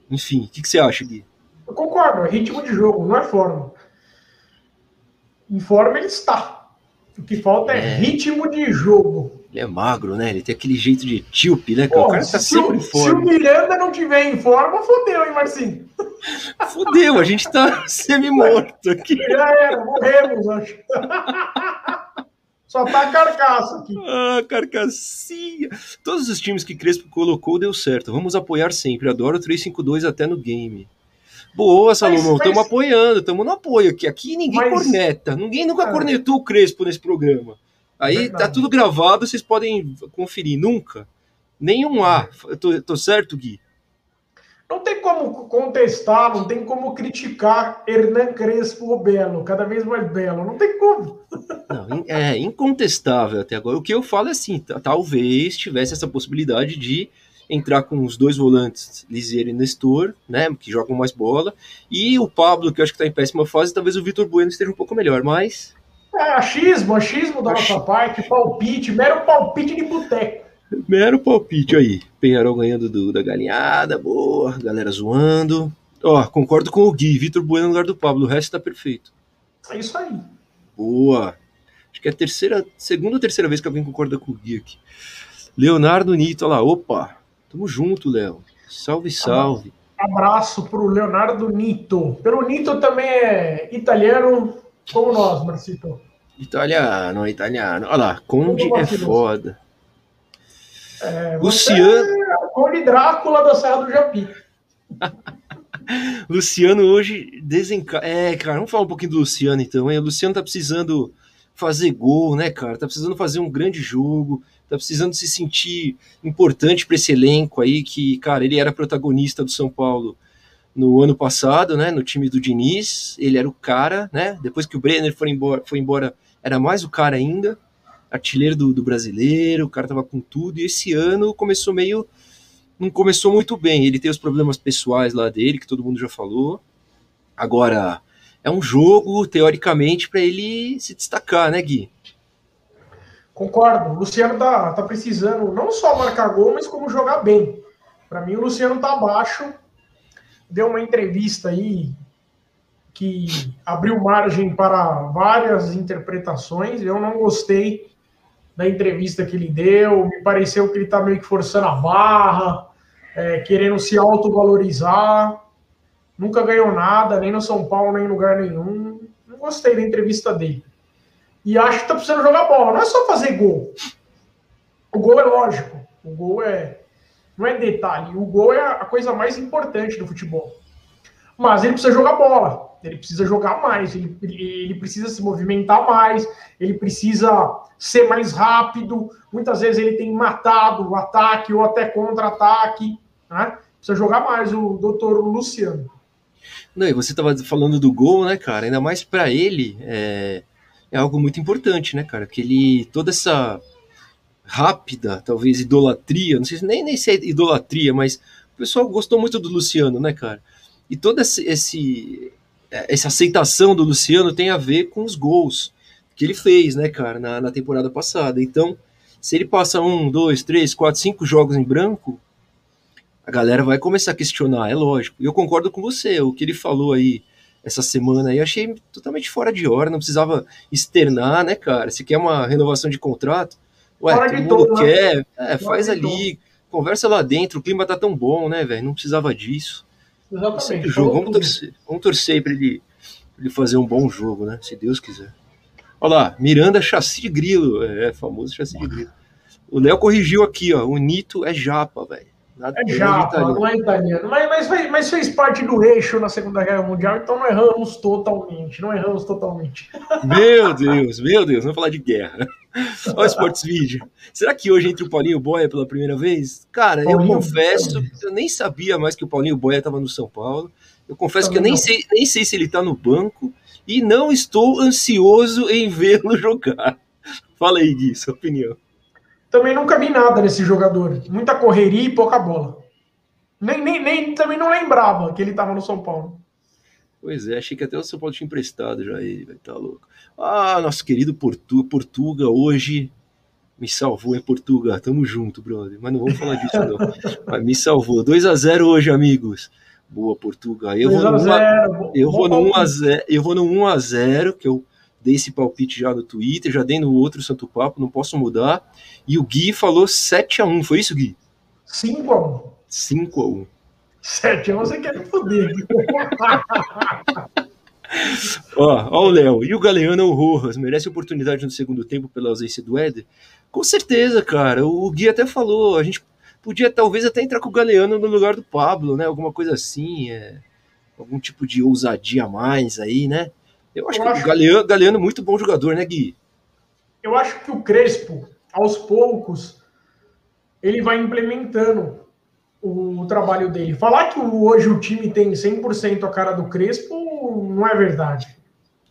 Enfim, 0.09 0.45
o 0.45 0.47
que, 0.47 0.62
que, 0.62 0.69
você 0.69 0.80
acha, 0.80 1.06
Gui? 1.06 1.25
Eu 1.68 1.74
concordo, 1.74 2.25
é 2.25 2.30
ritmo 2.30 2.63
de 2.63 2.69
jogo, 2.69 3.06
não 3.06 3.18
é 3.18 3.24
forma. 3.24 3.74
Em 5.50 5.59
forma 5.59 5.97
ele 5.97 6.07
está. 6.07 6.69
O 7.18 7.24
que 7.24 7.41
falta 7.41 7.74
é, 7.74 7.77
é 7.80 7.95
ritmo 7.97 8.50
de 8.50 8.71
jogo. 8.71 9.38
Ele 9.51 9.62
é 9.62 9.66
magro, 9.66 10.16
né? 10.16 10.30
Ele 10.30 10.42
tem 10.44 10.54
aquele 10.54 10.75
jeito 10.75 11.06
de 11.06 11.18
etíope, 11.18 11.75
né? 11.75 11.88
Pô, 11.88 12.04
o 12.04 12.07
cara 12.10 12.25
tá 12.25 12.38
sempre 12.38 12.78
em 12.78 12.81
forma. 12.81 13.22
Se 13.22 13.28
o 13.28 13.40
Miranda 13.40 13.78
não 13.78 13.92
tiver 13.92 14.31
em 14.31 14.40
forma, 14.40 14.84
fodeu, 14.84 15.25
hein, 15.25 15.34
Marcinho? 15.34 15.90
Fodeu, 16.68 17.18
a 17.18 17.24
gente 17.24 17.50
tá 17.51 17.84
semi-morto 17.90 18.92
aqui. 18.92 19.16
Já 19.16 19.50
era, 19.50 19.84
morremos, 19.84 20.48
acho. 20.50 20.78
Só 22.68 22.86
tá 22.86 23.01
a 23.01 23.12
carcaça 23.12 23.80
aqui. 23.80 23.96
Ah, 24.07 24.44
carcassinha. 24.48 25.69
Todos 26.04 26.30
os 26.30 26.40
times 26.40 26.63
que 26.63 26.75
Crespo 26.75 27.10
colocou 27.10 27.57
deu 27.57 27.74
certo. 27.74 28.12
Vamos 28.12 28.36
apoiar 28.36 28.72
sempre. 28.72 29.10
Adoro 29.10 29.38
o 29.38 29.42
352 29.42 30.06
até 30.06 30.28
no 30.28 30.38
game. 30.38 30.88
Boa, 31.56 31.96
Salomão. 31.96 32.36
Estamos 32.36 32.57
mas... 32.57 32.68
apoiando, 32.68 33.19
estamos 33.22 33.44
no 33.44 33.51
apoio 33.51 33.90
aqui. 33.90 34.07
Aqui 34.07 34.38
ninguém 34.38 34.60
mas... 34.60 34.69
corneta. 34.69 35.36
Ninguém 35.36 35.66
nunca 35.66 35.90
é. 35.90 35.92
cornetou 35.92 36.36
o 36.36 36.44
Crespo 36.44 36.86
nesse 36.86 37.00
programa. 37.00 37.57
Aí 38.00 38.16
tá 38.16 38.22
Verdade. 38.22 38.44
tá 38.44 38.50
tudo 38.50 38.69
gravado, 38.69 39.28
vocês 39.28 39.42
podem 39.42 39.96
conferir. 40.13 40.57
Nunca. 40.57 41.07
Nenhum 41.60 42.04
A. 42.04 42.30
Eu 42.48 42.56
tô, 42.56 42.81
tô 42.81 42.96
certo, 42.96 43.36
Gui? 43.36 43.60
Não 44.69 44.80
tem 44.80 45.01
como 45.01 45.48
contestar, 45.50 46.31
não 46.34 46.48
tem 46.48 46.63
como 46.63 46.94
criticar 46.94 47.84
Hernan 47.88 48.34
Crespo 48.34 48.94
o 48.94 49.00
Belo, 49.00 49.44
cada 49.44 49.66
vez 49.66 49.84
mais 49.84 50.10
belo. 50.12 50.46
Não 50.46 50.60
tem 50.60 50.78
como. 50.78 51.19
Não, 51.90 52.06
é 52.07 52.38
incontestável 52.38 53.42
até 53.42 53.56
agora. 53.56 53.78
O 53.78 53.81
que 53.81 53.92
eu 53.92 54.04
falo 54.04 54.28
é 54.28 54.31
assim: 54.31 54.60
talvez 54.60 55.57
tivesse 55.57 55.94
essa 55.94 56.07
possibilidade 56.07 56.78
de 56.78 57.10
entrar 57.50 57.81
com 57.81 58.06
os 58.06 58.16
dois 58.16 58.38
volantes, 58.38 59.07
Lizier 59.10 59.48
e 59.48 59.54
Nestor, 59.54 60.13
né, 60.28 60.56
que 60.60 60.69
jogam 60.69 60.96
mais 60.96 61.12
bola, 61.12 61.51
e 61.90 62.19
o 62.19 62.30
Pablo, 62.30 62.72
que 62.72 62.80
eu 62.80 62.84
acho 62.84 62.94
que 62.94 62.98
está 62.98 63.07
em 63.07 63.12
péssima 63.12 63.44
fase, 63.44 63.74
talvez 63.74 63.96
o 63.96 64.04
Vitor 64.04 64.28
Bueno 64.28 64.51
esteja 64.51 64.69
um 64.69 64.75
pouco 64.75 64.94
melhor, 64.94 65.24
mas 65.24 65.74
é, 66.16 66.34
achismo, 66.34 66.96
achismo 66.96 67.42
da 67.42 67.52
nossa 67.52 67.80
parte, 67.80 68.24
palpite, 68.24 68.92
mero 68.92 69.22
palpite 69.26 69.76
de 69.76 69.84
boteco. 69.84 70.46
Mero 70.88 71.20
palpite 71.20 71.76
aí. 71.76 72.02
Penharol 72.20 72.56
ganhando 72.56 72.90
do, 72.90 73.12
da 73.12 73.22
galinhada, 73.22 73.98
boa, 73.98 74.58
galera 74.58 74.92
zoando. 74.92 75.72
Ó, 76.04 76.24
concordo 76.28 76.72
com 76.72 76.82
o 76.82 76.92
Gui, 76.92 77.18
Vitor 77.18 77.44
Bueno 77.44 77.68
no 77.68 77.74
lugar 77.74 77.86
do 77.86 77.96
Pablo, 77.96 78.26
o 78.26 78.28
resto 78.28 78.52
tá 78.52 78.60
perfeito. 78.60 79.12
É 79.70 79.78
isso 79.78 79.98
aí. 79.98 80.20
Boa. 80.78 81.36
Acho 81.92 82.02
que 82.02 82.08
é 82.08 82.12
a 82.12 82.16
terceira, 82.16 82.66
segunda 82.78 83.16
ou 83.16 83.20
terceira 83.20 83.50
vez 83.50 83.60
que 83.60 83.68
alguém 83.68 83.84
concorda 83.84 84.18
com 84.18 84.32
o 84.32 84.36
Gui 84.36 84.58
aqui. 84.58 84.78
Leonardo 85.58 86.14
Nito, 86.14 86.46
olha 86.46 86.56
lá, 86.56 86.62
opa, 86.62 87.18
tamo 87.50 87.68
junto, 87.68 88.10
Léo. 88.10 88.42
Salve, 88.70 89.12
salve. 89.12 89.74
Abraço 89.98 90.64
pro 90.68 90.88
Leonardo 90.88 91.50
Nito. 91.50 92.18
Pelo 92.24 92.48
Nito 92.48 92.80
também 92.80 93.10
é 93.10 93.70
italiano, 93.75 94.54
como 94.91 95.12
nós, 95.12 95.46
Marcito. 95.46 96.00
Italiano, 96.38 97.27
italiano. 97.27 97.88
Olha 97.88 97.98
lá, 97.98 98.22
Conde 98.25 98.69
é 98.74 98.86
foda. 98.86 99.60
É, 101.01 101.38
Luciano. 101.38 101.84
É 101.84 102.48
Conde 102.53 102.84
Drácula 102.84 103.43
da 103.43 103.55
Serra 103.55 103.84
do 103.84 103.91
Japi. 103.91 104.27
Luciano 106.29 106.84
hoje 106.84 107.41
desenca... 107.43 107.98
É, 107.98 108.36
cara, 108.38 108.55
vamos 108.55 108.72
falar 108.72 108.84
um 108.84 108.88
pouquinho 108.88 109.12
do 109.12 109.19
Luciano 109.19 109.62
então. 109.62 109.91
Hein? 109.91 110.00
O 110.00 110.03
Luciano 110.03 110.34
tá 110.34 110.41
precisando 110.41 111.13
fazer 111.55 111.91
gol, 111.91 112.36
né, 112.36 112.50
cara? 112.50 112.77
Tá 112.77 112.86
precisando 112.86 113.17
fazer 113.17 113.39
um 113.39 113.50
grande 113.50 113.81
jogo, 113.81 114.41
tá 114.69 114.77
precisando 114.77 115.13
se 115.13 115.27
sentir 115.27 115.98
importante 116.24 116.86
para 116.86 116.96
esse 116.96 117.12
elenco 117.12 117.62
aí 117.62 117.84
que, 117.84 118.17
cara, 118.19 118.46
ele 118.46 118.60
era 118.60 118.72
protagonista 118.72 119.43
do 119.43 119.51
São 119.51 119.69
Paulo 119.69 120.15
no 120.79 121.01
ano 121.03 121.13
passado, 121.13 121.75
né, 121.75 121.91
no 121.91 122.01
time 122.01 122.29
do 122.29 122.39
Diniz, 122.39 123.17
ele 123.19 123.38
era 123.38 123.48
o 123.48 123.51
cara, 123.51 124.09
né, 124.13 124.39
depois 124.41 124.65
que 124.65 124.77
o 124.77 124.79
Brenner 124.79 125.13
foi 125.13 125.29
embora, 125.29 125.62
foi 125.65 125.77
embora 125.77 126.15
era 126.41 126.57
mais 126.57 126.86
o 126.86 126.89
cara 126.89 127.17
ainda, 127.17 127.59
artilheiro 128.09 128.55
do, 128.55 128.74
do 128.74 128.81
brasileiro, 128.81 129.65
o 129.65 129.69
cara 129.69 129.89
tava 129.89 130.03
com 130.03 130.21
tudo, 130.21 130.57
e 130.57 130.63
esse 130.63 130.93
ano 130.93 131.33
começou 131.33 131.74
meio, 131.74 132.07
não 132.79 132.89
começou 132.89 133.33
muito 133.33 133.57
bem, 133.57 133.86
ele 133.86 134.00
tem 134.00 134.09
os 134.09 134.17
problemas 134.17 134.55
pessoais 134.55 135.13
lá 135.13 135.29
dele, 135.29 135.59
que 135.59 135.67
todo 135.67 135.83
mundo 135.83 136.00
já 136.00 136.07
falou, 136.07 136.62
agora, 137.36 138.01
é 138.41 138.50
um 138.50 138.62
jogo, 138.62 139.27
teoricamente, 139.27 140.09
para 140.09 140.21
ele 140.21 140.79
se 140.79 140.95
destacar, 140.95 141.51
né, 141.51 141.62
Gui? 141.62 141.91
Concordo, 143.33 143.89
o 143.89 144.00
Luciano 144.00 144.39
tá, 144.39 144.71
tá 144.71 144.83
precisando 144.83 145.51
não 145.51 145.71
só 145.71 145.98
marcar 145.98 146.29
gol, 146.29 146.53
mas 146.53 146.67
como 146.67 146.89
jogar 146.89 147.17
bem. 147.17 147.62
Para 148.07 148.21
mim, 148.21 148.36
o 148.36 148.41
Luciano 148.41 148.79
tá 148.79 148.93
abaixo, 148.93 149.53
deu 150.50 150.68
uma 150.68 150.82
entrevista 150.82 151.50
aí 151.50 151.91
que 152.94 153.53
abriu 153.65 154.00
margem 154.00 154.56
para 154.56 155.03
várias 155.13 155.74
interpretações. 155.74 156.82
Eu 156.82 157.00
não 157.00 157.18
gostei 157.18 157.89
da 158.56 158.68
entrevista 158.68 159.25
que 159.25 159.36
ele 159.36 159.48
deu, 159.48 160.06
me 160.06 160.22
pareceu 160.22 160.70
que 160.70 160.77
ele 160.77 160.86
está 160.86 161.01
meio 161.01 161.20
que 161.20 161.25
forçando 161.25 161.68
a 161.68 161.75
barra, 161.75 162.68
é, 163.15 163.39
querendo 163.39 163.79
se 163.79 163.98
autovalorizar. 163.98 165.46
Nunca 166.18 166.44
ganhou 166.44 166.74
nada, 166.74 167.20
nem 167.20 167.32
no 167.32 167.41
São 167.41 167.65
Paulo, 167.65 167.94
nem 167.94 168.03
em 168.03 168.10
lugar 168.10 168.41
nenhum. 168.41 169.00
Não 169.25 169.38
gostei 169.38 169.75
da 169.75 169.82
entrevista 169.82 170.34
dele. 170.34 170.65
E 171.46 171.58
acho 171.58 171.77
que 171.77 171.84
está 171.84 171.96
precisando 171.96 172.24
jogar 172.24 172.50
bola, 172.50 172.74
não 172.74 172.82
é 172.82 172.86
só 172.86 173.08
fazer 173.08 173.38
gol. 173.38 173.74
O 174.91 175.00
gol 175.00 175.20
é 175.20 175.24
lógico, 175.24 175.79
o 176.03 176.10
gol 176.10 176.44
é, 176.44 176.79
não 177.39 177.48
é 177.48 177.58
detalhe. 177.58 178.15
O 178.17 178.25
gol 178.25 178.51
é 178.51 178.60
a 178.60 178.84
coisa 178.84 179.13
mais 179.13 179.38
importante 179.38 179.98
do 179.98 180.05
futebol. 180.05 180.53
Mas 181.38 181.63
ele 181.63 181.72
precisa 181.72 181.93
jogar 181.93 182.17
bola, 182.17 182.77
ele 182.84 182.98
precisa 182.98 183.25
jogar 183.25 183.62
mais, 183.62 183.96
ele, 183.96 184.17
ele 184.22 184.75
precisa 184.75 185.08
se 185.08 185.24
movimentar 185.24 185.88
mais, 185.88 186.27
ele 186.60 186.74
precisa 186.74 187.62
ser 187.77 188.10
mais 188.10 188.34
rápido. 188.34 189.10
Muitas 189.31 189.62
vezes 189.62 189.79
ele 189.79 189.96
tem 189.96 190.13
matado 190.13 190.89
o 190.89 190.98
ataque 190.98 191.53
ou 191.53 191.63
até 191.63 191.86
contra-ataque. 191.86 193.00
Né? 193.29 193.58
Precisa 193.77 193.98
jogar 193.98 194.19
mais 194.19 194.53
o 194.53 194.74
doutor 194.74 195.24
Luciano. 195.24 195.89
Não, 196.75 196.88
e 196.88 196.93
você 196.93 197.13
estava 197.13 197.38
falando 197.38 197.79
do 197.79 197.91
gol, 197.91 198.25
né, 198.25 198.36
cara? 198.36 198.65
Ainda 198.65 198.81
mais 198.81 199.01
para 199.01 199.31
ele 199.31 199.77
é, 199.81 200.43
é 200.91 200.98
algo 200.98 201.17
muito 201.17 201.39
importante, 201.39 201.96
né, 201.96 202.03
cara? 202.03 202.27
Que 202.27 202.41
ele 202.41 202.86
toda 202.91 203.12
essa 203.12 203.62
rápida, 204.50 205.22
talvez 205.24 205.62
idolatria, 205.62 206.38
não 206.38 206.44
sei 206.44 206.58
se 206.58 206.65
nem, 206.65 206.84
nem 206.84 206.98
se 206.98 207.12
é 207.12 207.13
idolatria, 207.24 207.94
mas 207.94 208.15
o 208.56 208.58
pessoal 208.58 208.89
gostou 208.89 209.20
muito 209.20 209.39
do 209.39 209.48
Luciano, 209.48 210.00
né, 210.00 210.12
cara? 210.12 210.41
E 210.89 210.98
toda 210.98 211.22
esse, 211.22 211.46
esse, 211.46 212.34
essa 212.72 213.10
aceitação 213.10 213.75
do 213.75 213.84
Luciano 213.84 214.34
tem 214.34 214.50
a 214.50 214.58
ver 214.58 214.86
com 214.86 215.03
os 215.03 215.15
gols 215.15 215.72
que 216.15 216.25
ele 216.25 216.34
fez, 216.34 216.74
né, 216.74 216.89
cara, 216.89 217.20
na, 217.20 217.39
na 217.39 217.51
temporada 217.51 217.91
passada. 217.91 218.41
Então, 218.41 218.75
se 219.22 219.36
ele 219.36 219.46
passa 219.46 219.79
um, 219.82 220.10
dois, 220.10 220.41
três, 220.41 220.74
quatro, 220.74 221.00
cinco 221.00 221.27
jogos 221.27 221.56
em 221.56 221.63
branco, 221.63 222.20
a 223.25 223.29
galera 223.29 223.63
vai 223.63 223.77
começar 223.77 224.12
a 224.12 224.15
questionar, 224.15 224.72
é 224.72 224.74
lógico. 224.74 225.15
E 225.20 225.25
eu 225.25 225.34
concordo 225.34 225.70
com 225.70 225.79
você, 225.79 226.20
o 226.22 226.34
que 226.34 226.44
ele 226.44 226.56
falou 226.56 226.94
aí 226.94 227.22
essa 227.63 227.84
semana 227.84 228.32
aí, 228.32 228.39
achei 228.39 228.75
totalmente 228.91 229.29
fora 229.29 229.53
de 229.53 229.68
hora, 229.68 229.91
não 229.91 230.00
precisava 230.00 230.44
externar, 230.72 231.46
né, 231.46 231.53
cara? 231.53 231.91
Se 231.91 232.03
quer 232.03 232.18
uma 232.18 232.48
renovação 232.48 232.89
de 232.89 232.98
contrato, 232.98 233.58
ué, 234.01 234.13
fora 234.13 234.29
todo 234.29 234.39
mundo 234.41 234.48
todo, 234.50 234.74
né? 234.74 234.86
quer, 234.86 235.15
né? 235.18 235.25
é, 235.38 235.58
faz 235.58 235.89
ali, 235.89 236.36
todo. 236.36 236.39
conversa 236.70 237.08
lá 237.08 237.22
dentro, 237.22 237.60
o 237.60 237.63
clima 237.63 237.86
tá 237.86 237.98
tão 237.98 238.15
bom, 238.15 238.50
né, 238.50 238.63
velho? 238.63 238.86
Não 238.86 238.94
precisava 238.94 239.34
disso. 239.34 239.86
Exatamente. 240.32 240.89
Jogo. 240.89 241.13
Vamos 241.13 241.32
torcer, 241.32 241.74
vamos 241.88 242.03
torcer 242.03 242.44
para 242.44 242.53
ele, 242.53 242.82
ele 243.38 243.50
fazer 243.50 243.77
um 243.77 243.86
bom 243.86 244.10
jogo, 244.10 244.46
né? 244.46 244.60
Se 244.62 244.75
Deus 244.75 245.00
quiser. 245.00 245.34
Olha 246.01 246.15
lá, 246.15 246.36
Miranda 246.39 246.82
chassi 246.82 247.22
de 247.22 247.29
grilo. 247.29 247.84
É, 247.84 248.13
famoso 248.13 248.56
chassi 248.56 248.77
de 248.77 248.88
grilo. 248.88 249.12
O 249.70 249.79
Léo 249.79 249.98
corrigiu 249.98 250.44
aqui, 250.44 250.74
ó. 250.74 250.86
O 250.86 250.98
Nito 250.98 251.46
é 251.46 251.53
japa, 251.53 252.06
velho. 252.06 252.27
É 252.62 252.94
japa, 252.94 253.39
não 253.39 253.65
é 253.65 253.77
italiano. 253.77 254.27
Mas, 254.29 254.50
mas, 254.50 254.68
fez, 254.68 254.91
mas 254.91 255.10
fez 255.10 255.29
parte 255.29 255.65
do 255.65 255.82
eixo 255.84 256.20
na 256.20 256.27
Segunda 256.27 256.62
Guerra 256.63 256.84
Mundial, 256.84 257.18
então 257.18 257.39
não 257.39 257.48
erramos 257.48 257.96
totalmente. 257.98 258.82
Não 258.82 258.94
erramos 258.94 259.24
totalmente. 259.24 259.89
Meu 260.25 260.74
Deus, 260.74 261.22
meu 261.22 261.46
Deus, 261.46 261.63
vamos 261.63 261.75
falar 261.75 261.89
de 261.89 262.00
guerra. 262.00 262.46
Olha 263.16 263.24
o 263.24 263.26
Sports 263.26 263.64
Video. 263.64 264.08
Será 264.34 264.54
que 264.54 264.72
hoje 264.72 264.90
entre 264.90 265.04
o 265.04 265.10
Paulinho 265.10 265.40
Boia 265.40 265.68
pela 265.68 265.88
primeira 265.88 266.16
vez? 266.16 266.68
Cara, 266.72 267.04
Paulinho 267.04 267.24
eu 267.24 267.36
confesso, 267.36 268.04
eu 268.22 268.32
nem 268.32 268.48
sabia 268.48 268.98
mais 268.98 269.16
que 269.16 269.24
o 269.24 269.28
Paulinho 269.28 269.58
Boia 269.58 269.80
estava 269.80 270.00
no 270.00 270.08
São 270.08 270.30
Paulo. 270.30 270.72
Eu 271.08 271.16
confesso 271.16 271.50
que 271.50 271.58
eu 271.58 271.62
nem 271.62 271.76
sei, 271.76 272.04
nem 272.12 272.26
sei 272.26 272.46
se 272.46 272.56
ele 272.56 272.66
está 272.66 272.84
no 272.84 272.96
banco 272.96 273.52
e 273.88 274.02
não 274.02 274.32
estou 274.32 274.80
ansioso 274.80 275.70
em 275.70 275.90
vê-lo 275.90 276.38
jogar. 276.38 276.98
Fala 277.58 277.80
aí, 277.80 277.94
Gui, 277.94 278.14
sua 278.16 278.34
opinião. 278.34 278.78
Também 279.50 279.74
nunca 279.74 279.98
vi 279.98 280.10
nada 280.10 280.42
desse 280.42 280.64
jogador. 280.64 281.24
Muita 281.28 281.56
correria 281.56 282.04
e 282.04 282.14
pouca 282.14 282.38
bola. 282.38 282.78
Nem, 283.60 283.84
nem, 283.84 284.02
nem 284.02 284.36
também 284.36 284.58
não 284.58 284.70
lembrava 284.70 285.34
que 285.34 285.42
ele 285.42 285.52
estava 285.52 285.74
no 285.74 285.82
São 285.82 286.04
Paulo. 286.04 286.38
Pois 287.22 287.48
é, 287.48 287.58
achei 287.58 287.76
que 287.76 287.84
até 287.84 287.98
o 287.98 288.04
São 288.04 288.20
Paulo 288.20 288.34
tinha 288.34 288.46
emprestado 288.46 289.04
já 289.04 289.22
ele, 289.22 289.46
vai 289.46 289.56
tá 289.56 289.74
louco. 289.74 290.08
Ah, 290.38 290.80
nosso 290.82 291.04
querido 291.04 291.34
Portu, 291.34 291.84
Portuga 291.84 292.50
hoje 292.50 293.12
me 293.80 293.88
salvou 293.88 294.36
em 294.36 294.42
Portugal. 294.42 295.00
Tamo 295.00 295.26
junto, 295.26 295.62
brother. 295.62 295.98
Mas 296.02 296.14
não 296.14 296.20
vamos 296.20 296.38
falar 296.38 296.56
disso, 296.56 296.78
não. 296.80 296.98
Mas 297.48 297.64
me 297.64 297.76
salvou. 297.76 298.24
2 298.24 298.46
a 298.46 298.56
0 298.56 298.88
hoje, 298.88 299.10
amigos. 299.10 299.72
Boa, 300.10 300.36
Portugal. 300.36 300.98
Eu 300.98 301.12
vou 301.12 301.32
no 301.32 301.38
1 301.38 301.54
a, 301.54 302.12
eu 302.16 302.32
vou 302.32 302.50
no 302.50 302.60
1 302.60 302.76
a 302.76 302.86
0, 302.86 303.24
eu 303.28 303.44
vou 303.44 303.56
no 303.56 303.64
1 303.64 303.88
a 303.88 303.98
0, 303.98 304.54
que 304.54 304.68
eu 304.68 304.84
dei 305.22 305.36
esse 305.36 305.52
palpite 305.52 306.00
já 306.00 306.14
no 306.14 306.24
Twitter, 306.24 306.72
já 306.72 306.84
dei 306.84 307.00
no 307.00 307.14
outro 307.14 307.44
Santo 307.44 307.68
Papo, 307.68 308.02
não 308.02 308.10
posso 308.10 308.38
mudar. 308.38 308.92
E 309.28 309.38
o 309.38 309.44
Gui 309.44 309.72
falou 309.72 310.08
7 310.08 310.62
a 310.62 310.66
1, 310.66 310.84
foi 310.84 311.00
isso, 311.00 311.16
Gui? 311.16 311.36
5 311.86 312.34
a 312.34 312.48
1. 312.48 312.62
5 312.88 313.42
a 313.42 313.48
1. 313.48 313.68
7 314.22 314.72
a 314.72 314.76
1 314.76 314.80
você 314.80 315.00
quer 315.00 315.26
foder. 315.26 315.72
ó, 318.76 319.10
ó 319.12 319.28
o 319.28 319.30
Léo. 319.30 319.64
E 319.64 319.74
o 319.74 319.80
Galeano 319.80 320.32
Rojas 320.32 320.78
merece 320.78 321.08
oportunidade 321.08 321.64
no 321.64 321.72
segundo 321.72 322.04
tempo 322.04 322.28
pela 322.28 322.50
ausência 322.50 322.84
do 322.84 322.98
Éder? 322.98 323.26
Com 323.72 323.84
certeza, 323.84 324.42
cara. 324.42 324.86
O 324.86 325.10
Gui 325.12 325.30
até 325.30 325.46
falou, 325.46 325.98
a 325.98 326.04
gente 326.04 326.24
podia 326.62 326.92
talvez 326.92 327.26
até 327.26 327.42
entrar 327.42 327.60
com 327.60 327.70
o 327.70 327.72
Galeano 327.72 328.20
no 328.20 328.28
lugar 328.28 328.56
do 328.56 328.64
Pablo, 328.64 329.16
né? 329.16 329.26
Alguma 329.26 329.54
coisa 329.54 329.74
assim, 329.74 330.32
é... 330.32 330.60
algum 331.18 331.40
tipo 331.40 331.66
de 331.66 331.82
ousadia 331.82 332.44
a 332.44 332.50
mais 332.50 333.00
aí, 333.00 333.28
né? 333.28 333.52
Eu 333.96 334.10
acho 334.10 334.20
eu 334.20 334.24
que 334.24 334.30
acho... 334.30 334.44
o 334.44 334.48
Galeano, 334.48 334.88
Galeano 334.88 335.18
é 335.18 335.22
muito 335.22 335.42
bom 335.42 335.58
jogador, 335.58 335.96
né, 335.96 336.06
Gui? 336.06 336.36
Eu 337.24 337.36
acho 337.36 337.64
que 337.64 337.72
o 337.72 337.82
Crespo, 337.82 338.48
aos 338.72 338.98
poucos, 338.98 339.82
ele 340.82 341.02
vai 341.02 341.20
implementando 341.20 342.28
o, 342.81 343.25
trabalho 343.27 343.69
dele. 343.69 343.93
Falar 343.93 344.29
que 344.29 344.39
hoje 344.39 344.89
o 344.89 345.00
time 345.00 345.31
tem 345.31 345.51
100% 345.51 346.24
a 346.24 346.29
cara 346.29 346.53
do 346.53 346.65
Crespo 346.65 347.15
não 347.69 347.86
é 347.88 347.95
verdade. 347.95 348.48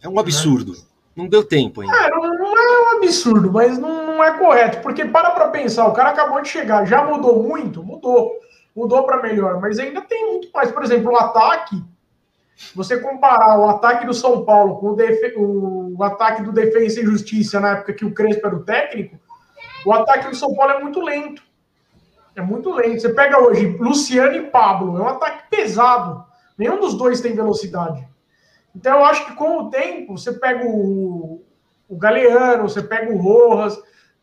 É 0.03 0.09
um 0.09 0.19
absurdo. 0.19 0.73
Né? 0.73 0.79
Não 1.15 1.27
deu 1.27 1.45
tempo 1.45 1.81
ainda. 1.81 1.95
É, 1.95 2.11
não, 2.11 2.23
não, 2.23 2.57
é 2.57 2.95
um 2.95 2.97
absurdo, 2.99 3.53
mas 3.53 3.77
não, 3.77 4.07
não 4.07 4.25
é 4.25 4.39
correto. 4.39 4.81
Porque 4.81 5.05
para 5.05 5.31
para 5.31 5.49
pensar, 5.49 5.87
o 5.87 5.93
cara 5.93 6.11
acabou 6.11 6.41
de 6.41 6.49
chegar, 6.49 6.87
já 6.87 7.05
mudou 7.05 7.43
muito? 7.43 7.83
Mudou. 7.83 8.39
Mudou 8.75 9.03
para 9.05 9.21
melhor, 9.21 9.61
mas 9.61 9.79
ainda 9.79 10.01
tem 10.03 10.27
muito 10.27 10.49
mais. 10.55 10.71
Por 10.71 10.85
exemplo, 10.85 11.13
o 11.13 11.17
ataque. 11.17 11.83
Você 12.75 12.99
comparar 12.99 13.59
o 13.59 13.69
ataque 13.69 14.07
do 14.07 14.15
São 14.15 14.45
Paulo 14.45 14.77
com 14.77 14.89
o, 14.91 14.97
defe... 14.97 15.35
o 15.37 15.97
ataque 16.03 16.43
do 16.43 16.53
Defesa 16.53 17.01
e 17.01 17.05
Justiça 17.05 17.61
na 17.61 17.73
época 17.73 17.93
que 17.93 18.05
o 18.05 18.13
Crespo 18.13 18.47
era 18.47 18.57
o 18.57 18.65
técnico, 18.65 19.17
o 19.87 19.93
ataque 19.93 20.29
do 20.29 20.37
São 20.37 20.55
Paulo 20.55 20.73
é 20.73 20.81
muito 20.81 21.01
lento. 21.01 21.43
É 22.39 22.41
muito 22.41 22.73
lento. 22.73 23.01
Você 23.01 23.09
pega 23.09 23.43
hoje 23.43 23.67
Luciano 23.81 24.37
e 24.37 24.49
Pablo, 24.49 24.97
é 24.97 25.03
um 25.03 25.09
ataque 25.09 25.51
pesado. 25.51 26.25
Nenhum 26.57 26.79
dos 26.79 26.95
dois 26.95 27.21
tem 27.21 27.35
velocidade. 27.35 28.07
Então 28.75 28.97
eu 28.97 29.05
acho 29.05 29.27
que 29.27 29.35
com 29.35 29.59
o 29.59 29.71
tempo, 29.71 30.17
você 30.17 30.33
pega 30.33 30.65
o, 30.65 31.43
o 31.89 31.97
Galeano, 31.97 32.69
você 32.69 32.81
pega 32.81 33.13
o 33.13 33.19
Rojas, 33.19 33.77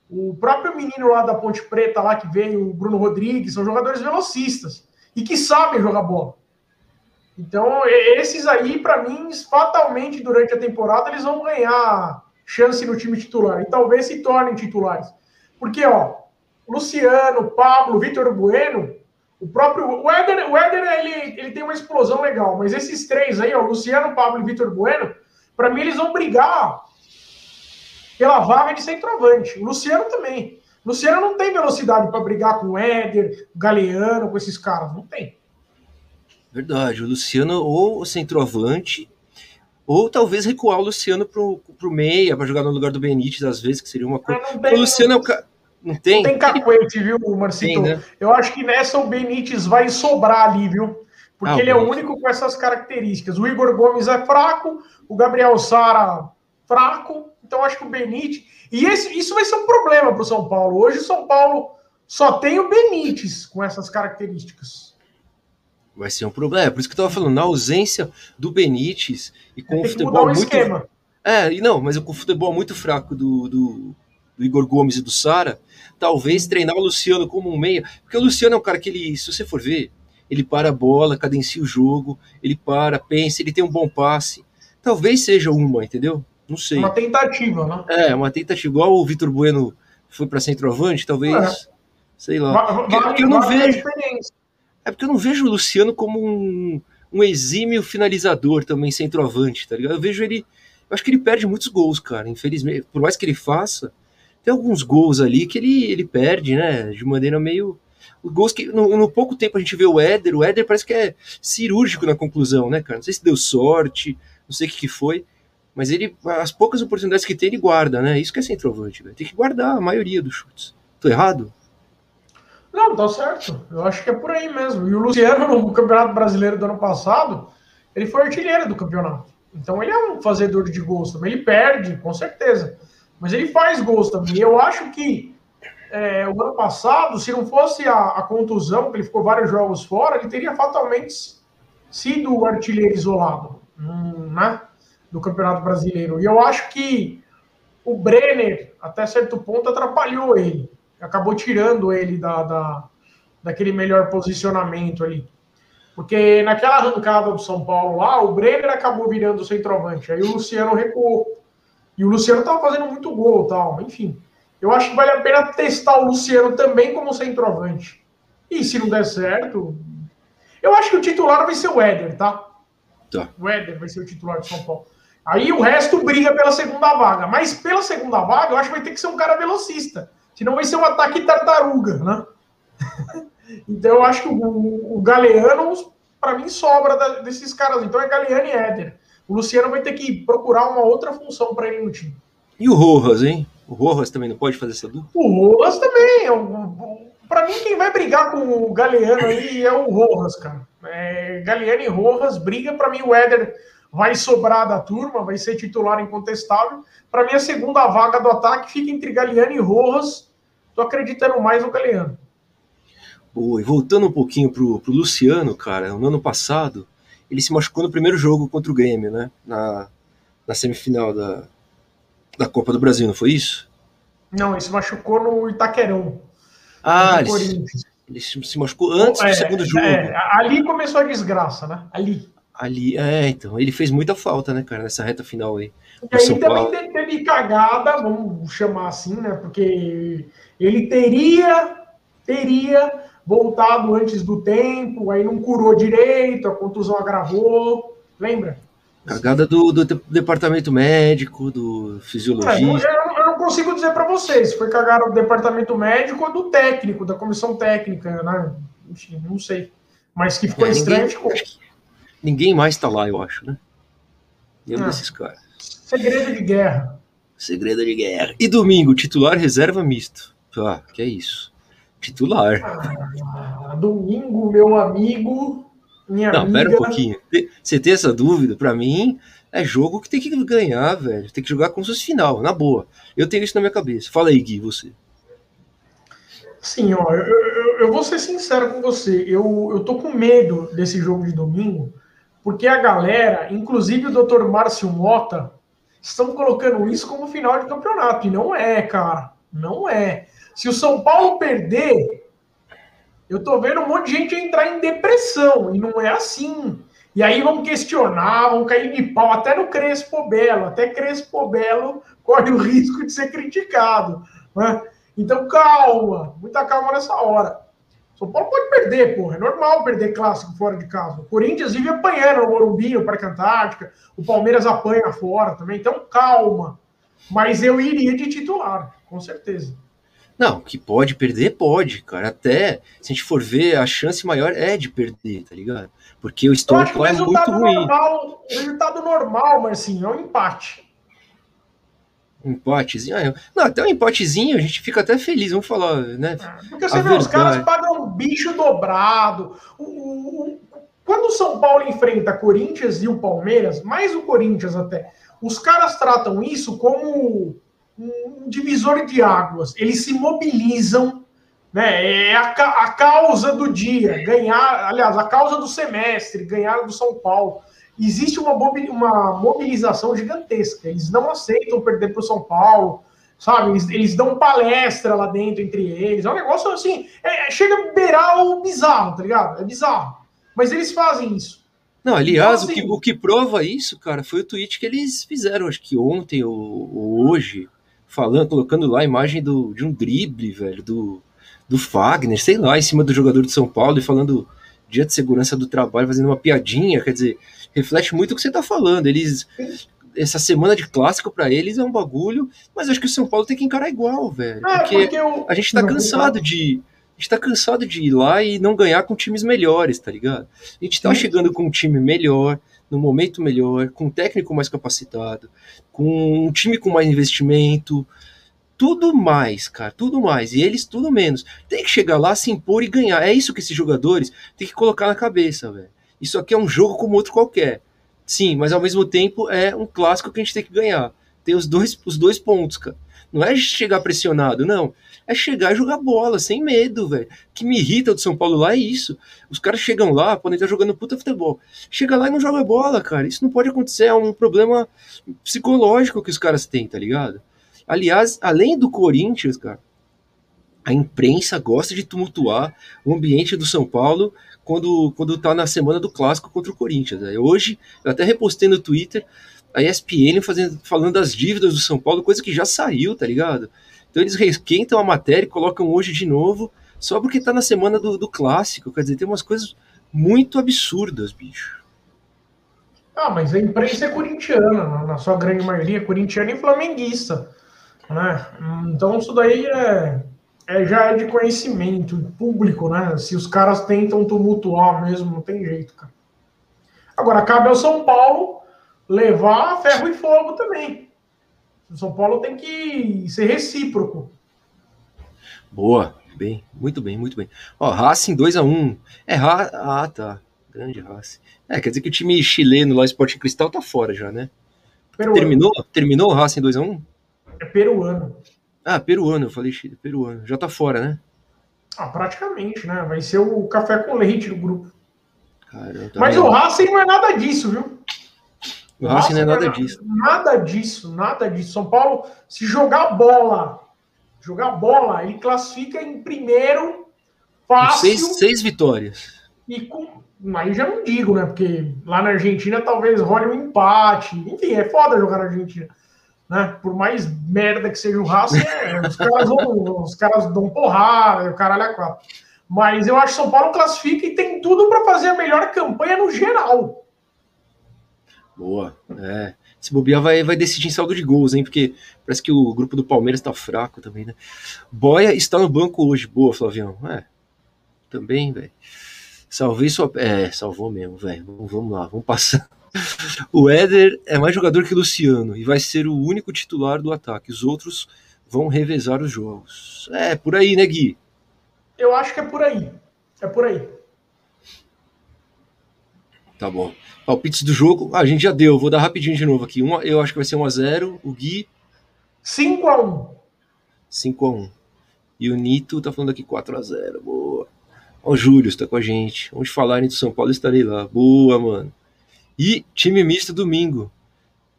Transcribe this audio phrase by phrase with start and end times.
[0.10, 4.00] o próprio menino lá da Ponte Preta, lá que veio, o Bruno Rodrigues, são jogadores
[4.00, 6.36] velocistas e que sabem jogar bola.
[7.38, 13.18] Então, esses aí, para mim, fatalmente durante a temporada, eles vão ganhar chance no time
[13.18, 15.14] titular e talvez se tornem titulares.
[15.60, 16.25] Porque, ó,
[16.68, 18.96] Luciano, Pablo, Vitor Bueno,
[19.40, 19.88] o próprio.
[19.88, 23.62] O Éder, o Éder ele, ele tem uma explosão legal, mas esses três aí, ó,
[23.62, 25.14] Luciano, Pablo e Vitor Bueno,
[25.56, 26.84] para mim eles vão brigar
[28.18, 29.60] pela vaga de centroavante.
[29.60, 30.60] O Luciano também.
[30.84, 34.94] O Luciano não tem velocidade para brigar com o Éder, o Galeano, com esses caras.
[34.94, 35.38] Não tem.
[36.52, 37.04] Verdade.
[37.04, 39.10] O Luciano ou o centroavante,
[39.86, 43.60] ou talvez recuar o Luciano pro, pro meia, para jogar no lugar do Benítez, às
[43.60, 44.42] vezes, que seria uma coisa.
[44.74, 45.46] O Luciano é o cara
[45.86, 46.24] não tem?
[46.24, 47.84] Não tem cacuete, viu, Marcito?
[47.84, 48.04] Tem, né?
[48.20, 51.06] Eu acho que nessa o Benítez vai sobrar ali, viu?
[51.38, 53.38] Porque ah, ele é o único com essas características.
[53.38, 56.30] O Igor Gomes é fraco, o Gabriel Sara
[56.66, 58.44] fraco, então acho que o Benítez.
[58.72, 60.80] E esse, isso vai ser um problema para o São Paulo.
[60.80, 61.76] Hoje o São Paulo
[62.08, 64.96] só tem o Benítez com essas características.
[65.96, 66.66] Vai ser um problema.
[66.66, 70.26] É por isso que eu estava falando, na ausência do Benítez e com o futebol
[70.26, 70.40] muito.
[70.40, 70.88] Esquema.
[71.24, 73.96] É, e não, mas com o futebol muito fraco do, do,
[74.38, 75.60] do Igor Gomes e do Sara,
[76.00, 79.18] talvez treinar o Luciano como um meia, porque o Luciano é um cara que ele,
[79.18, 79.92] se você for ver,
[80.30, 84.44] ele para a bola, cadencia o jogo, ele para, pensa, ele tem um bom passe.
[84.82, 86.24] Talvez seja uma, entendeu?
[86.48, 86.78] Não sei.
[86.78, 87.84] Uma tentativa, né?
[87.90, 88.72] É, uma tentativa.
[88.72, 89.76] Igual o Vitor Bueno
[90.10, 91.36] foi para centroavante, talvez.
[91.36, 91.68] É.
[92.18, 92.76] Sei lá.
[92.76, 93.84] Porque, porque eu não vejo.
[94.84, 99.76] É porque eu não vejo o Luciano como um, um exímio finalizador também, centroavante, tá
[99.76, 99.96] ligado?
[99.96, 100.46] Eu vejo ele.
[100.88, 102.30] Eu acho que ele perde muitos gols, cara.
[102.30, 103.92] Infelizmente, por mais que ele faça,
[104.46, 106.92] tem alguns gols ali que ele, ele perde, né?
[106.92, 107.80] De maneira meio.
[108.22, 110.86] Os gols que no, no, pouco tempo a gente vê o Éder, o Éder parece
[110.86, 113.00] que é cirúrgico na conclusão, né, cara?
[113.00, 115.26] Não sei se deu sorte, não sei o que, que foi,
[115.74, 118.20] mas ele, as poucas oportunidades que tem, ele guarda, né?
[118.20, 119.16] Isso que é centroavante, velho.
[119.16, 120.76] Tem que guardar a maioria dos chutes.
[121.00, 121.52] Tô errado?
[122.72, 123.66] Não, tá certo.
[123.72, 124.88] Eu acho que é por aí mesmo.
[124.88, 127.50] E o Luciano, no Campeonato Brasileiro do ano passado,
[127.96, 129.34] ele foi artilheiro do campeonato.
[129.56, 131.34] Então ele é um fazedor de gols também.
[131.34, 132.78] Ele perde, com certeza.
[133.20, 134.38] Mas ele faz gols também.
[134.38, 135.36] Eu acho que
[135.92, 139.86] é, o ano passado, se não fosse a, a, contusão, que ele ficou vários jogos
[139.86, 141.40] fora, ele teria fatalmente
[141.90, 144.62] sido o artilheiro isolado hum, né,
[145.12, 146.20] do Campeonato Brasileiro.
[146.20, 147.24] E eu acho que
[147.84, 150.70] o Brenner, até certo ponto, atrapalhou ele.
[151.00, 152.84] Acabou tirando ele da, da,
[153.44, 155.30] daquele melhor posicionamento ali.
[155.96, 160.12] Porque naquela arrancada do São Paulo lá, o Brenner acabou virando o centroavante.
[160.12, 161.45] Aí o Luciano recuou.
[161.98, 163.82] E o Luciano estava fazendo muito gol tal.
[163.82, 164.22] Enfim,
[164.62, 168.06] eu acho que vale a pena testar o Luciano também como centroavante.
[168.50, 169.76] E se não der certo,
[170.62, 172.50] eu acho que o titular vai ser o Éder, tá?
[173.12, 173.30] tá.
[173.40, 174.86] O Éder vai ser o titular de São Paulo.
[175.26, 177.28] Aí o resto briga pela segunda vaga.
[177.28, 180.12] Mas pela segunda vaga, eu acho que vai ter que ser um cara velocista.
[180.36, 182.26] Senão vai ser um ataque tartaruga, né?
[183.68, 185.74] então eu acho que o, o Galeano,
[186.20, 187.84] para mim, sobra da, desses caras.
[187.84, 189.00] Então é Galeano e Éder.
[189.28, 192.16] O Luciano vai ter que procurar uma outra função para ele no time.
[192.60, 193.48] E o Rojas, hein?
[193.68, 195.10] O Rojas também não pode fazer essa dupla?
[195.14, 196.26] O Rojas também.
[196.26, 200.68] É para mim, quem vai brigar com o Galeano aí é o Rojas, cara.
[200.86, 202.74] É, Galeano e Rojas briga.
[202.74, 203.56] Para mim, o Éder
[203.92, 206.84] vai sobrar da turma, vai ser titular incontestável.
[207.10, 210.32] Para mim, a segunda vaga do ataque fica entre Galeano e Rojas.
[210.76, 212.18] Tô acreditando mais no Galeano.
[213.34, 216.88] Boa, e voltando um pouquinho pro, pro Luciano, cara, no ano passado,
[217.30, 219.32] ele se machucou no primeiro jogo contra o Grêmio, né?
[219.46, 219.88] Na,
[220.48, 221.44] na semifinal da,
[222.38, 223.70] da Copa do Brasil, não foi isso?
[224.32, 226.22] Não, ele se machucou no Itaquerão.
[226.84, 227.66] Ah, no ele,
[228.08, 229.86] ele, se machucou antes é, do segundo jogo.
[229.86, 231.84] É, ali começou a desgraça, né?
[231.92, 232.30] Ali.
[232.54, 233.60] Ali, é, então.
[233.60, 235.74] Ele fez muita falta, né, cara, nessa reta final aí.
[236.12, 239.34] E aí também teve cagada, vamos chamar assim, né?
[239.36, 240.26] Porque
[240.60, 241.76] ele teria,
[242.26, 242.92] teria
[243.26, 247.98] voltado antes do tempo, aí não curou direito, a contusão agravou.
[248.20, 248.60] Lembra?
[249.06, 252.88] Cagada do, do departamento médico, do fisiologista.
[252.88, 256.34] É, eu, eu, não consigo dizer para vocês se foi cagada do departamento médico ou
[256.34, 258.52] do técnico, da comissão técnica, né?
[258.90, 259.72] Enfim, não sei.
[260.14, 261.32] Mas que ficou é, estranho, ficou.
[262.24, 263.58] Ninguém mais tá lá, eu acho, né?
[264.66, 265.40] Nenhum ah, desses caras.
[265.60, 267.00] Segredo de guerra.
[267.38, 268.34] Segredo de guerra.
[268.40, 270.34] E domingo, titular reserva misto.
[270.58, 271.54] Ah, que é isso.
[272.00, 272.62] Titular.
[272.64, 275.66] Ah, domingo, meu amigo.
[276.08, 276.60] Minha Não, amiga...
[276.60, 277.20] pera um pouquinho.
[277.64, 278.56] Você tem essa dúvida?
[278.56, 279.20] Para mim,
[279.52, 281.32] é jogo que tem que ganhar, velho.
[281.32, 282.86] Tem que jogar como se fosse final, na boa.
[283.16, 284.12] Eu tenho isso na minha cabeça.
[284.12, 284.92] Fala aí, Gui, você.
[286.62, 289.24] Sim, ó, eu, eu, eu, vou ser sincero com você.
[289.28, 291.94] Eu, eu tô com medo desse jogo de domingo,
[292.44, 294.46] porque a galera, inclusive o Dr.
[294.46, 295.52] Márcio Mota,
[296.02, 298.28] estão colocando isso como final de campeonato.
[298.28, 299.32] E não é, cara.
[299.54, 300.28] Não é.
[300.56, 302.32] Se o São Paulo perder,
[303.30, 306.80] eu tô vendo um monte de gente entrar em depressão, e não é assim.
[307.14, 312.02] E aí vão questionar, vão cair de pau, até no Crespo Belo, até Crespo Belo
[312.24, 314.24] corre o risco de ser criticado.
[314.56, 314.82] Né?
[315.18, 317.66] Então calma, muita calma nessa hora.
[318.18, 319.36] São Paulo pode perder, porra.
[319.36, 321.20] É normal perder clássico fora de casa.
[321.20, 323.92] O Corinthians vive apanhando no Morumbi, no Parque Antártica.
[324.16, 325.80] O Palmeiras apanha fora também.
[325.80, 326.80] Então, calma.
[327.30, 329.76] Mas eu iria de titular, com certeza.
[330.38, 332.28] Não, que pode perder, pode, cara.
[332.28, 335.90] Até se a gente for ver, a chance maior é de perder, tá ligado?
[336.22, 337.76] Porque o histórico é muito ruim.
[337.76, 340.86] Normal, o resultado normal, sim, é um empate.
[342.44, 343.18] Um empatezinho?
[343.18, 346.38] Ah, não, até um empatezinho a gente fica até feliz, vamos falar, né?
[346.40, 347.22] É, porque você a vê, verdade.
[347.22, 349.58] os caras pagam um bicho dobrado.
[349.80, 350.60] O, o, o,
[351.06, 355.98] quando o São Paulo enfrenta Corinthians e o Palmeiras, mais o Corinthians até, os caras
[355.98, 357.56] tratam isso como
[357.98, 359.74] um divisor de águas.
[359.78, 361.26] Eles se mobilizam,
[361.72, 362.30] né?
[362.30, 367.16] É a, a causa do dia, ganhar, aliás, a causa do semestre, ganhar do São
[367.16, 367.62] Paulo.
[368.00, 370.90] Existe uma, uma mobilização gigantesca.
[370.90, 373.04] Eles não aceitam perder para o São Paulo,
[373.40, 373.72] sabe?
[373.72, 376.26] Eles, eles, dão palestra lá dentro entre eles.
[376.26, 379.62] É um negócio assim, é, chega a beirar o bizarro, tá ligado?
[379.62, 380.18] É bizarro.
[380.56, 381.64] Mas eles fazem isso.
[382.04, 384.86] Não, aliás, então, assim, o, que, o que prova isso, cara, foi o tweet que
[384.86, 387.68] eles fizeram, acho que ontem ou, ou hoje,
[388.16, 391.22] falando, colocando lá a imagem do, de um drible, velho, do,
[391.68, 394.48] do Fagner, sei lá, em cima do jogador de São Paulo e falando
[394.90, 397.38] dia de segurança do trabalho, fazendo uma piadinha, quer dizer,
[397.74, 399.08] reflete muito o que você está falando.
[399.08, 399.48] Eles
[400.18, 403.46] essa semana de clássico para eles é um bagulho, mas acho que o São Paulo
[403.46, 404.66] tem que encarar igual, velho.
[404.66, 405.46] É, porque, porque eu...
[405.50, 406.82] a gente tá cansado de.
[407.18, 410.48] A gente tá cansado de ir lá e não ganhar com times melhores, tá ligado?
[410.82, 414.70] A gente tá chegando com um time melhor, no momento melhor, com um técnico mais
[414.70, 415.50] capacitado,
[415.92, 418.06] com um time com mais investimento,
[418.78, 420.54] tudo mais, cara, tudo mais.
[420.54, 421.46] E eles tudo menos.
[421.68, 423.22] Tem que chegar lá, se impor e ganhar.
[423.24, 425.90] É isso que esses jogadores têm que colocar na cabeça, velho.
[426.20, 427.82] Isso aqui é um jogo como outro qualquer.
[428.26, 431.14] Sim, mas ao mesmo tempo é um clássico que a gente tem que ganhar.
[431.46, 432.98] Tem os dois, os dois pontos, cara.
[433.32, 434.94] Não é chegar pressionado, não.
[435.28, 437.26] É chegar e jogar bola, sem medo, velho.
[437.26, 439.18] O que me irrita do São Paulo lá é isso.
[439.50, 441.60] Os caras chegam lá, podem estar jogando puta futebol.
[441.90, 443.28] Chega lá e não joga bola, cara.
[443.28, 444.06] Isso não pode acontecer.
[444.06, 444.88] É um problema
[445.44, 447.42] psicológico que os caras têm, tá ligado?
[447.88, 449.80] Aliás, além do Corinthians, cara,
[450.84, 456.00] a imprensa gosta de tumultuar o ambiente do São Paulo quando, quando tá na semana
[456.00, 457.22] do clássico contra o Corinthians.
[457.22, 457.38] Né?
[457.38, 459.26] Hoje, eu até repostei no Twitter
[459.76, 463.70] a ESPN fazendo, falando das dívidas do São Paulo, coisa que já saiu, tá ligado?
[464.10, 468.00] Então eles requentam a matéria e colocam hoje de novo, só porque tá na semana
[468.00, 468.94] do, do clássico.
[468.94, 469.76] Quer dizer, tem umas coisas
[470.14, 471.84] muito absurdas, bicho.
[473.14, 477.50] Ah, mas a imprensa é corintiana, na sua grande maioria, corintiana e flamenguista.
[478.10, 478.46] Né?
[478.88, 480.24] Então isso daí é,
[480.68, 483.18] é, já é de conhecimento público, né?
[483.18, 486.14] Se os caras tentam tumultuar mesmo, não tem jeito, cara.
[487.18, 488.65] Agora, cabe ao São Paulo
[489.08, 491.10] levar ferro e fogo também.
[491.90, 494.32] O São Paulo tem que ser recíproco.
[495.72, 497.50] Boa, bem, muito bem, muito bem.
[497.80, 498.98] Ó, Racing 2x1.
[499.28, 499.70] É Ra...
[499.74, 500.42] Ah, tá.
[500.74, 501.40] Grande Racing.
[501.70, 504.50] É, quer dizer que o time chileno lá, Esporte Cristal, tá fora já, né?
[505.16, 505.40] Peruano.
[505.40, 505.72] Terminou?
[505.94, 507.02] Terminou o Racing 2x1?
[507.60, 508.36] É peruano.
[508.84, 510.46] Ah, peruano, eu falei Chile, peruano.
[510.46, 511.20] Já tá fora, né?
[511.98, 513.04] Ah, praticamente, né?
[513.08, 514.92] Vai ser o café com leite do grupo.
[515.72, 517.95] Tá Mas o Racing não é nada disso, viu?
[519.00, 520.00] O Racing não é nada disso.
[520.04, 521.74] Nada disso, nada disso.
[521.74, 523.82] São Paulo, se jogar bola,
[524.40, 527.08] jogar bola, ele classifica em primeiro,
[527.68, 528.00] fácil.
[528.02, 529.42] Seis, seis vitórias.
[529.68, 530.24] E com.
[530.56, 531.46] Aí já não digo, né?
[531.46, 534.38] Porque lá na Argentina talvez role um empate.
[534.38, 535.88] Enfim, é foda jogar na Argentina.
[536.48, 536.78] Né?
[536.82, 541.50] Por mais merda que seja o Racing, é, os, caras vão, os caras dão porrada,
[541.50, 542.28] o caralho é quatro.
[542.70, 546.18] Mas eu acho que São Paulo classifica e tem tudo para fazer a melhor campanha
[546.18, 547.05] no geral.
[548.56, 548.98] Boa.
[549.18, 549.54] É.
[549.80, 551.64] Se bobear, vai, vai decidir em saldo de gols, hein?
[551.64, 551.94] Porque
[552.26, 554.34] parece que o grupo do Palmeiras tá fraco também, né?
[554.92, 556.28] Boia está no banco hoje.
[556.28, 556.98] Boa, Flavião.
[557.10, 557.26] É.
[558.10, 558.72] Também, velho.
[559.50, 560.12] Salvei sua.
[560.16, 561.46] É, salvou mesmo, velho.
[561.68, 562.68] Vamos lá, vamos passar.
[563.52, 567.12] O Éder é mais jogador que o Luciano e vai ser o único titular do
[567.12, 567.52] ataque.
[567.52, 568.08] Os outros
[568.48, 570.10] vão revezar os jogos.
[570.14, 571.18] É, por aí, né, Gui?
[571.98, 572.90] Eu acho que é por aí.
[573.42, 573.88] É por aí.
[576.58, 576.94] Tá bom.
[577.26, 579.84] Palpites do jogo, ah, a gente já deu, vou dar rapidinho de novo aqui.
[579.84, 581.20] Um, eu acho que vai ser 1x0.
[581.24, 581.68] O Gui.
[582.44, 583.30] 5x1.
[584.12, 584.70] 5x1.
[585.40, 587.20] E o Nito tá falando aqui 4x0.
[587.22, 587.68] Boa.
[588.24, 589.50] Ó, o Júlio está com a gente.
[589.54, 591.08] Onde falarem do São Paulo, estarei lá.
[591.08, 591.94] Boa, mano.
[592.58, 594.12] E time misto domingo.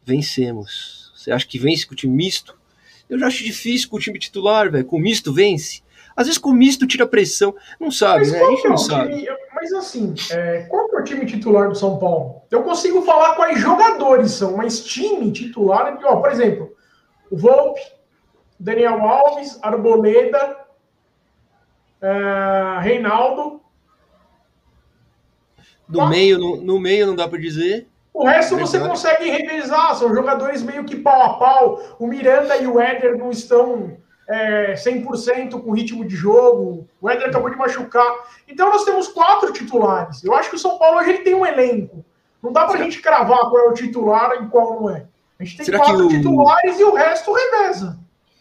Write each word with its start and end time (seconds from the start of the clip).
Vencemos. 0.03 1.11
Você 1.15 1.31
acha 1.31 1.45
que 1.45 1.59
vence 1.59 1.85
com 1.85 1.93
o 1.93 1.97
time 1.97 2.15
misto? 2.15 2.57
Eu 3.09 3.19
já 3.19 3.27
acho 3.27 3.43
difícil 3.43 3.89
com 3.89 3.97
o 3.97 3.99
time 3.99 4.17
titular, 4.17 4.71
velho. 4.71 4.85
Com 4.85 4.97
o 4.97 5.01
misto 5.01 5.31
vence. 5.31 5.81
Às 6.15 6.25
vezes 6.25 6.39
com 6.39 6.49
o 6.49 6.53
misto 6.53 6.87
tira 6.87 7.05
pressão. 7.05 7.55
Não 7.79 7.91
sabe, 7.91 8.21
mas 8.21 8.31
né? 8.31 8.41
A 8.41 8.49
gente 8.49 8.63
não 8.67 8.73
é 8.73 8.77
sabe. 8.77 9.15
Time, 9.15 9.27
mas 9.53 9.73
assim, 9.73 10.15
é, 10.31 10.61
qual 10.63 10.86
time 11.07 11.25
titular 11.25 11.69
do 11.69 11.75
São 11.75 11.97
Paulo? 11.97 12.41
Eu 12.49 12.63
consigo 12.63 13.01
falar 13.01 13.35
quais 13.35 13.59
jogadores 13.59 14.31
são, 14.31 14.57
mas 14.57 14.83
time 14.83 15.31
titular. 15.31 15.99
Ó, 16.03 16.17
por 16.17 16.31
exemplo, 16.31 16.71
o 17.29 17.37
Volpe, 17.37 17.81
Daniel 18.59 19.01
Alves, 19.01 19.59
Arboleda, 19.61 20.57
é, 22.01 22.79
Reinaldo, 22.81 23.61
do 25.87 26.05
meio, 26.07 26.37
no, 26.37 26.57
no, 26.57 26.79
meio 26.79 27.07
não 27.07 27.15
dá 27.15 27.27
para 27.27 27.39
dizer. 27.39 27.87
O 28.13 28.25
resto 28.25 28.55
é 28.55 28.59
você 28.59 28.79
consegue 28.79 29.29
revezar, 29.29 29.95
são 29.95 30.13
jogadores 30.13 30.61
meio 30.61 30.83
que 30.83 30.97
pau 30.97 31.21
a 31.21 31.33
pau. 31.35 31.95
O 31.97 32.07
Miranda 32.07 32.57
e 32.57 32.67
o 32.67 32.79
Éder 32.79 33.17
não 33.17 33.31
estão 33.31 33.97
é, 34.27 34.73
100% 34.73 35.61
com 35.61 35.71
ritmo 35.71 36.05
de 36.05 36.15
jogo. 36.15 36.87
O 37.01 37.09
Éder 37.09 37.29
acabou 37.29 37.49
de 37.49 37.55
machucar. 37.55 38.11
Então 38.47 38.69
nós 38.69 38.83
temos 38.83 39.07
quatro 39.07 39.53
titulares. 39.53 40.23
Eu 40.23 40.35
acho 40.35 40.49
que 40.49 40.55
o 40.55 40.59
São 40.59 40.77
Paulo 40.77 40.99
hoje 40.99 41.09
ele 41.11 41.19
tem 41.19 41.33
um 41.33 41.45
elenco. 41.45 42.03
Não 42.43 42.51
dá 42.51 42.65
para 42.65 42.79
a 42.79 42.83
gente 42.83 43.01
cravar 43.01 43.49
qual 43.49 43.59
é 43.59 43.69
o 43.69 43.73
titular 43.73 44.43
e 44.43 44.47
qual 44.47 44.81
não 44.81 44.89
é. 44.89 45.05
A 45.39 45.43
gente 45.43 45.57
tem 45.57 45.65
Será 45.65 45.79
quatro 45.79 46.05
o... 46.05 46.09
titulares 46.09 46.79
e 46.79 46.83
o 46.83 46.93
resto 46.93 47.33
reveza. 47.33 47.97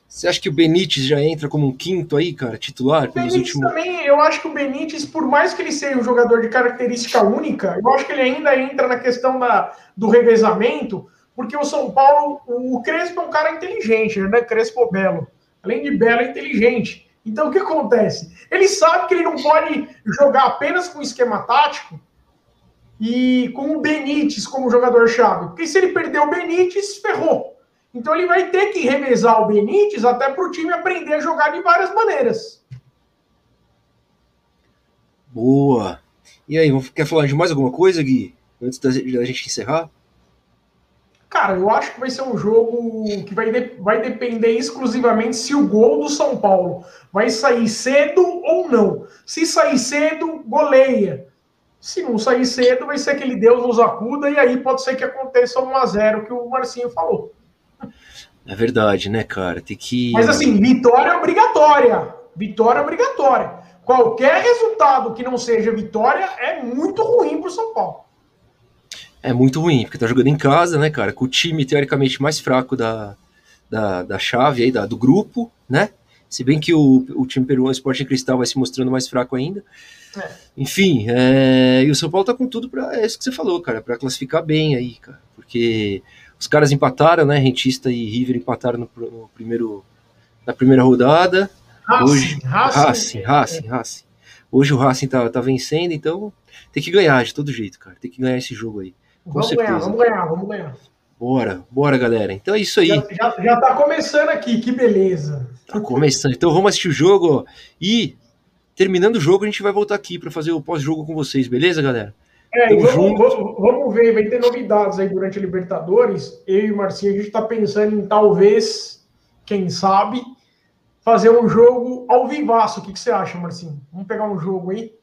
Você 0.08 0.28
acha 0.28 0.40
que 0.40 0.48
o 0.48 0.52
Benítez 0.52 1.04
já 1.04 1.20
entra 1.20 1.48
como 1.48 1.66
um 1.66 1.76
quinto 1.76 2.16
aí, 2.16 2.32
cara, 2.32 2.56
titular? 2.56 3.08
O 3.08 3.12
Benítez 3.12 3.38
últimos... 3.38 3.68
também, 3.68 4.04
eu 4.04 4.20
acho 4.20 4.40
que 4.40 4.48
o 4.48 4.52
Benítez, 4.52 5.04
por 5.04 5.26
mais 5.26 5.52
que 5.52 5.62
ele 5.62 5.72
seja 5.72 5.98
um 5.98 6.02
jogador 6.02 6.40
de 6.40 6.48
característica 6.48 7.22
única, 7.22 7.78
eu 7.82 7.92
acho 7.92 8.06
que 8.06 8.12
ele 8.12 8.22
ainda 8.22 8.56
entra 8.56 8.86
na 8.86 8.98
questão 8.98 9.38
da, 9.38 9.74
do 9.96 10.08
revezamento, 10.08 11.08
porque 11.34 11.56
o 11.56 11.64
São 11.64 11.90
Paulo, 11.90 12.40
o 12.46 12.80
Crespo 12.82 13.20
é 13.20 13.24
um 13.24 13.30
cara 13.30 13.52
inteligente, 13.52 14.20
né? 14.20 14.40
Crespo 14.42 14.90
Belo. 14.90 15.26
Além 15.66 15.82
de 15.82 15.90
Belo, 15.90 16.20
é 16.20 16.30
inteligente. 16.30 17.10
Então 17.24 17.48
o 17.48 17.50
que 17.50 17.58
acontece? 17.58 18.32
Ele 18.48 18.68
sabe 18.68 19.08
que 19.08 19.14
ele 19.14 19.24
não 19.24 19.34
pode 19.34 19.88
jogar 20.18 20.44
apenas 20.44 20.88
com 20.88 21.02
esquema 21.02 21.42
tático 21.42 22.00
e 23.00 23.50
com 23.54 23.76
o 23.76 23.80
Benítez 23.80 24.46
como 24.46 24.70
jogador-chave. 24.70 25.46
Porque 25.46 25.66
se 25.66 25.76
ele 25.76 25.88
perder 25.88 26.20
o 26.20 26.30
Benítez, 26.30 26.98
ferrou. 26.98 27.60
Então 27.92 28.14
ele 28.14 28.26
vai 28.26 28.50
ter 28.50 28.66
que 28.66 28.78
revezar 28.80 29.42
o 29.42 29.46
Benítez 29.46 30.04
até 30.04 30.30
para 30.30 30.46
o 30.46 30.52
time 30.52 30.72
aprender 30.72 31.14
a 31.14 31.20
jogar 31.20 31.50
de 31.50 31.60
várias 31.62 31.92
maneiras. 31.92 32.64
Boa. 35.26 35.98
E 36.48 36.56
aí, 36.56 36.70
quer 36.94 37.06
falar 37.06 37.26
de 37.26 37.34
mais 37.34 37.50
alguma 37.50 37.72
coisa, 37.72 38.00
Gui? 38.04 38.36
Antes 38.62 38.78
da 38.78 38.90
gente 38.90 39.46
encerrar? 39.46 39.90
Cara, 41.36 41.58
eu 41.58 41.68
acho 41.68 41.92
que 41.92 42.00
vai 42.00 42.08
ser 42.08 42.22
um 42.22 42.38
jogo 42.38 43.04
que 43.26 43.34
vai, 43.34 43.52
de, 43.52 43.74
vai 43.78 44.00
depender 44.00 44.52
exclusivamente 44.52 45.36
se 45.36 45.54
o 45.54 45.68
gol 45.68 46.00
do 46.00 46.08
São 46.08 46.38
Paulo 46.38 46.82
vai 47.12 47.28
sair 47.28 47.68
cedo 47.68 48.22
ou 48.42 48.70
não. 48.70 49.06
Se 49.26 49.44
sair 49.44 49.78
cedo, 49.78 50.42
goleia. 50.46 51.26
Se 51.78 52.00
não 52.00 52.16
sair 52.16 52.46
cedo, 52.46 52.86
vai 52.86 52.96
ser 52.96 53.10
aquele 53.10 53.36
Deus 53.36 53.62
nos 53.62 53.78
acuda 53.78 54.30
e 54.30 54.38
aí 54.38 54.56
pode 54.56 54.82
ser 54.82 54.96
que 54.96 55.04
aconteça 55.04 55.60
um 55.60 55.76
a 55.76 55.84
0 55.84 56.24
que 56.24 56.32
o 56.32 56.48
Marcinho 56.48 56.88
falou. 56.88 57.34
É 58.46 58.54
verdade, 58.54 59.10
né, 59.10 59.22
cara? 59.22 59.60
Tem 59.60 59.76
que. 59.76 60.12
Mas 60.12 60.30
assim, 60.30 60.58
vitória 60.58 61.18
obrigatória. 61.18 62.14
Vitória 62.34 62.80
obrigatória. 62.80 63.58
Qualquer 63.84 64.40
resultado 64.40 65.12
que 65.12 65.22
não 65.22 65.36
seja 65.36 65.70
vitória 65.70 66.30
é 66.38 66.62
muito 66.62 67.02
ruim 67.02 67.42
para 67.42 67.48
o 67.48 67.52
São 67.52 67.74
Paulo 67.74 68.05
é 69.26 69.32
muito 69.32 69.60
ruim, 69.60 69.82
porque 69.82 69.98
tá 69.98 70.06
jogando 70.06 70.28
em 70.28 70.36
casa, 70.36 70.78
né, 70.78 70.88
cara, 70.88 71.12
com 71.12 71.24
o 71.24 71.28
time 71.28 71.64
teoricamente 71.64 72.22
mais 72.22 72.38
fraco 72.38 72.76
da, 72.76 73.16
da, 73.68 74.04
da 74.04 74.18
chave 74.20 74.62
aí, 74.62 74.70
da, 74.70 74.86
do 74.86 74.96
grupo, 74.96 75.50
né? 75.68 75.90
Se 76.28 76.44
bem 76.44 76.60
que 76.60 76.72
o, 76.72 77.04
o 77.16 77.26
time 77.26 77.44
peruano 77.44 77.72
Sporting 77.72 78.04
Cristal 78.04 78.38
vai 78.38 78.46
se 78.46 78.56
mostrando 78.56 78.90
mais 78.90 79.08
fraco 79.08 79.34
ainda. 79.34 79.64
É. 80.16 80.30
Enfim, 80.56 81.06
é, 81.08 81.82
e 81.84 81.90
o 81.90 81.94
São 81.94 82.08
Paulo 82.08 82.24
tá 82.24 82.34
com 82.34 82.46
tudo 82.46 82.70
para 82.70 83.00
é 83.00 83.04
isso 83.04 83.18
que 83.18 83.24
você 83.24 83.32
falou, 83.32 83.60
cara, 83.60 83.82
para 83.82 83.98
classificar 83.98 84.44
bem 84.44 84.76
aí, 84.76 84.94
cara, 84.94 85.20
porque 85.34 86.02
os 86.38 86.46
caras 86.46 86.70
empataram, 86.70 87.26
né? 87.26 87.36
Rentista 87.36 87.90
e 87.90 88.08
River 88.08 88.36
empataram 88.36 88.78
no, 88.78 88.90
no 88.96 89.28
primeiro 89.34 89.84
na 90.46 90.52
primeira 90.52 90.84
rodada. 90.84 91.50
Racing, 91.84 92.12
Hoje, 92.12 92.38
Racing, 92.44 93.22
Racing, 93.22 93.66
Racing. 93.66 94.04
Hoje 94.52 94.72
o 94.72 94.76
Racing 94.76 95.08
tá, 95.08 95.28
tá 95.28 95.40
vencendo, 95.40 95.92
então 95.92 96.32
tem 96.72 96.80
que 96.80 96.92
ganhar 96.92 97.24
de 97.24 97.34
todo 97.34 97.52
jeito, 97.52 97.78
cara. 97.78 97.96
Tem 98.00 98.10
que 98.10 98.20
ganhar 98.20 98.38
esse 98.38 98.54
jogo 98.54 98.80
aí. 98.80 98.94
Com 99.26 99.32
vamos 99.32 99.48
certeza. 99.48 99.70
ganhar, 99.70 99.80
vamos 99.80 99.98
ganhar, 99.98 100.24
vamos 100.26 100.48
ganhar. 100.48 100.76
Bora, 101.18 101.62
bora, 101.70 101.98
galera. 101.98 102.32
Então 102.32 102.54
é 102.54 102.60
isso 102.60 102.78
aí. 102.78 102.88
Já, 102.88 103.06
já, 103.10 103.42
já 103.42 103.60
tá 103.60 103.74
começando 103.74 104.28
aqui, 104.28 104.60
que 104.60 104.70
beleza. 104.70 105.48
Tá 105.66 105.80
começando. 105.80 106.32
Então 106.32 106.52
vamos 106.52 106.68
assistir 106.68 106.88
o 106.88 106.92
jogo 106.92 107.44
e 107.80 108.16
terminando 108.76 109.16
o 109.16 109.20
jogo 109.20 109.44
a 109.44 109.46
gente 109.46 109.62
vai 109.62 109.72
voltar 109.72 109.96
aqui 109.96 110.18
para 110.18 110.30
fazer 110.30 110.52
o 110.52 110.60
pós-jogo 110.60 111.04
com 111.04 111.14
vocês, 111.14 111.48
beleza, 111.48 111.82
galera? 111.82 112.14
É, 112.54 112.74
vamos, 112.76 113.18
vamos, 113.18 113.56
vamos, 113.58 113.94
ver, 113.94 114.14
vai 114.14 114.24
ter 114.24 114.40
novidades 114.40 114.98
aí 114.98 115.08
durante 115.08 115.38
a 115.38 115.42
Libertadores. 115.42 116.40
Eu 116.46 116.66
e 116.66 116.72
o 116.72 116.76
Marcinho, 116.76 117.12
a 117.12 117.16
gente 117.16 117.30
tá 117.30 117.42
pensando 117.42 117.98
em 117.98 118.06
talvez, 118.06 119.04
quem 119.44 119.68
sabe, 119.68 120.22
fazer 121.00 121.30
um 121.30 121.48
jogo 121.48 122.06
ao 122.08 122.28
vivaço. 122.28 122.80
O 122.80 122.82
que, 122.84 122.92
que 122.92 123.00
você 123.00 123.10
acha, 123.10 123.36
Marcinho? 123.36 123.80
Vamos 123.90 124.06
pegar 124.06 124.30
um 124.30 124.38
jogo 124.38 124.70
aí? 124.70 124.94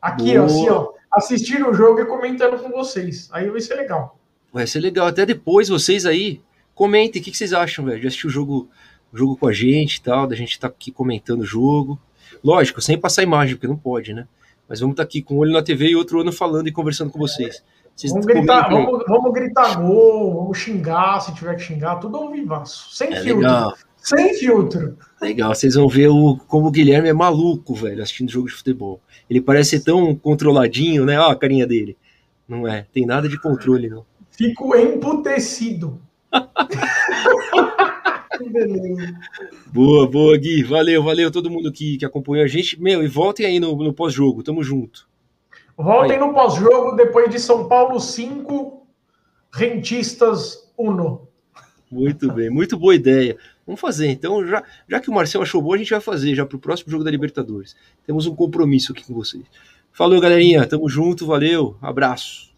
Aqui, 0.00 0.36
ó, 0.36 0.44
assim, 0.44 0.68
ó 0.68 0.90
assistindo 1.12 1.68
o 1.68 1.74
jogo 1.74 2.00
e 2.00 2.06
comentando 2.06 2.58
com 2.58 2.70
vocês. 2.70 3.28
Aí 3.32 3.48
vai 3.50 3.60
ser 3.60 3.74
legal. 3.74 4.18
Vai 4.52 4.66
ser 4.66 4.80
legal. 4.80 5.06
Até 5.06 5.26
depois, 5.26 5.68
vocês 5.68 6.06
aí, 6.06 6.40
comentem 6.74 7.20
o 7.20 7.24
que, 7.24 7.30
que 7.30 7.36
vocês 7.36 7.52
acham, 7.52 7.84
velho. 7.84 8.00
De 8.00 8.06
assistir 8.06 8.26
o 8.26 8.30
jogo, 8.30 8.68
o 9.12 9.16
jogo 9.16 9.36
com 9.36 9.46
a 9.46 9.52
gente 9.52 9.96
e 9.96 10.02
tal, 10.02 10.26
da 10.26 10.36
gente 10.36 10.52
estar 10.52 10.68
tá 10.68 10.74
aqui 10.74 10.90
comentando 10.90 11.40
o 11.40 11.46
jogo. 11.46 11.98
Lógico, 12.42 12.80
sem 12.80 12.98
passar 12.98 13.22
imagem, 13.22 13.56
porque 13.56 13.68
não 13.68 13.76
pode, 13.76 14.12
né? 14.12 14.26
Mas 14.68 14.80
vamos 14.80 14.94
estar 14.94 15.04
tá 15.04 15.08
aqui 15.08 15.22
com 15.22 15.34
um 15.34 15.38
olho 15.38 15.52
na 15.52 15.62
TV 15.62 15.88
e 15.88 15.96
outro 15.96 16.18
olho 16.18 16.32
falando 16.32 16.68
e 16.68 16.72
conversando 16.72 17.10
com 17.10 17.18
vocês. 17.18 17.62
vocês 17.94 18.12
vamos, 18.12 18.26
gritar, 18.26 18.68
vamos, 18.68 19.04
vamos, 19.06 19.32
gritar 19.32 19.80
gol, 19.80 20.34
vamos 20.34 20.58
xingar 20.58 21.20
se 21.20 21.34
tiver 21.34 21.54
que 21.56 21.62
xingar, 21.62 21.96
tudo 21.96 22.16
ao 22.16 22.30
vivaço. 22.30 22.94
Sem 22.94 23.12
é 23.12 23.20
filtro. 23.20 23.46
Legal. 23.46 23.74
Sem 24.02 24.34
filtro. 24.34 24.98
Legal, 25.20 25.54
vocês 25.54 25.76
vão 25.76 25.88
ver 25.88 26.08
o, 26.08 26.36
como 26.48 26.66
o 26.66 26.70
Guilherme 26.70 27.08
é 27.08 27.12
maluco, 27.12 27.74
velho, 27.74 28.02
assistindo 28.02 28.32
jogo 28.32 28.48
de 28.48 28.54
futebol. 28.54 29.00
Ele 29.30 29.40
parece 29.40 29.70
ser 29.70 29.84
tão 29.84 30.16
controladinho, 30.16 31.04
né? 31.04 31.20
Ó, 31.20 31.30
a 31.30 31.36
carinha 31.36 31.66
dele. 31.66 31.96
Não 32.48 32.66
é, 32.66 32.84
tem 32.92 33.06
nada 33.06 33.28
de 33.28 33.40
controle, 33.40 33.88
não. 33.88 34.04
Fico 34.32 34.76
emputecido. 34.76 36.00
que 38.38 38.50
beleza. 38.50 39.14
Boa, 39.72 40.10
boa, 40.10 40.36
Gui. 40.36 40.64
Valeu, 40.64 41.04
valeu 41.04 41.30
todo 41.30 41.50
mundo 41.50 41.70
que, 41.70 41.96
que 41.96 42.04
acompanhou 42.04 42.44
a 42.44 42.48
gente. 42.48 42.82
Meu, 42.82 43.04
e 43.04 43.06
voltem 43.06 43.46
aí 43.46 43.60
no, 43.60 43.76
no 43.76 43.92
pós-jogo, 43.92 44.42
tamo 44.42 44.64
junto. 44.64 45.08
Voltem 45.76 46.12
aí. 46.12 46.18
no 46.18 46.34
pós-jogo, 46.34 46.96
depois 46.96 47.30
de 47.30 47.38
São 47.38 47.68
Paulo 47.68 48.00
5, 48.00 48.84
Rentistas 49.52 50.72
1. 50.76 51.18
Muito 51.90 52.32
bem, 52.32 52.50
muito 52.50 52.76
boa 52.76 52.94
ideia. 52.94 53.36
Vamos 53.66 53.80
fazer. 53.80 54.08
Então, 54.10 54.46
já, 54.46 54.62
já 54.88 55.00
que 55.00 55.10
o 55.10 55.12
Marcel 55.12 55.42
achou 55.42 55.62
bom, 55.62 55.74
a 55.74 55.78
gente 55.78 55.90
vai 55.90 56.00
fazer 56.00 56.34
já 56.34 56.44
para 56.44 56.56
o 56.56 56.60
próximo 56.60 56.90
jogo 56.90 57.04
da 57.04 57.10
Libertadores. 57.10 57.76
Temos 58.06 58.26
um 58.26 58.34
compromisso 58.34 58.92
aqui 58.92 59.04
com 59.04 59.14
vocês. 59.14 59.44
Falou, 59.92 60.20
galerinha. 60.20 60.66
Tamo 60.66 60.88
junto. 60.88 61.26
Valeu. 61.26 61.76
Abraço. 61.80 62.51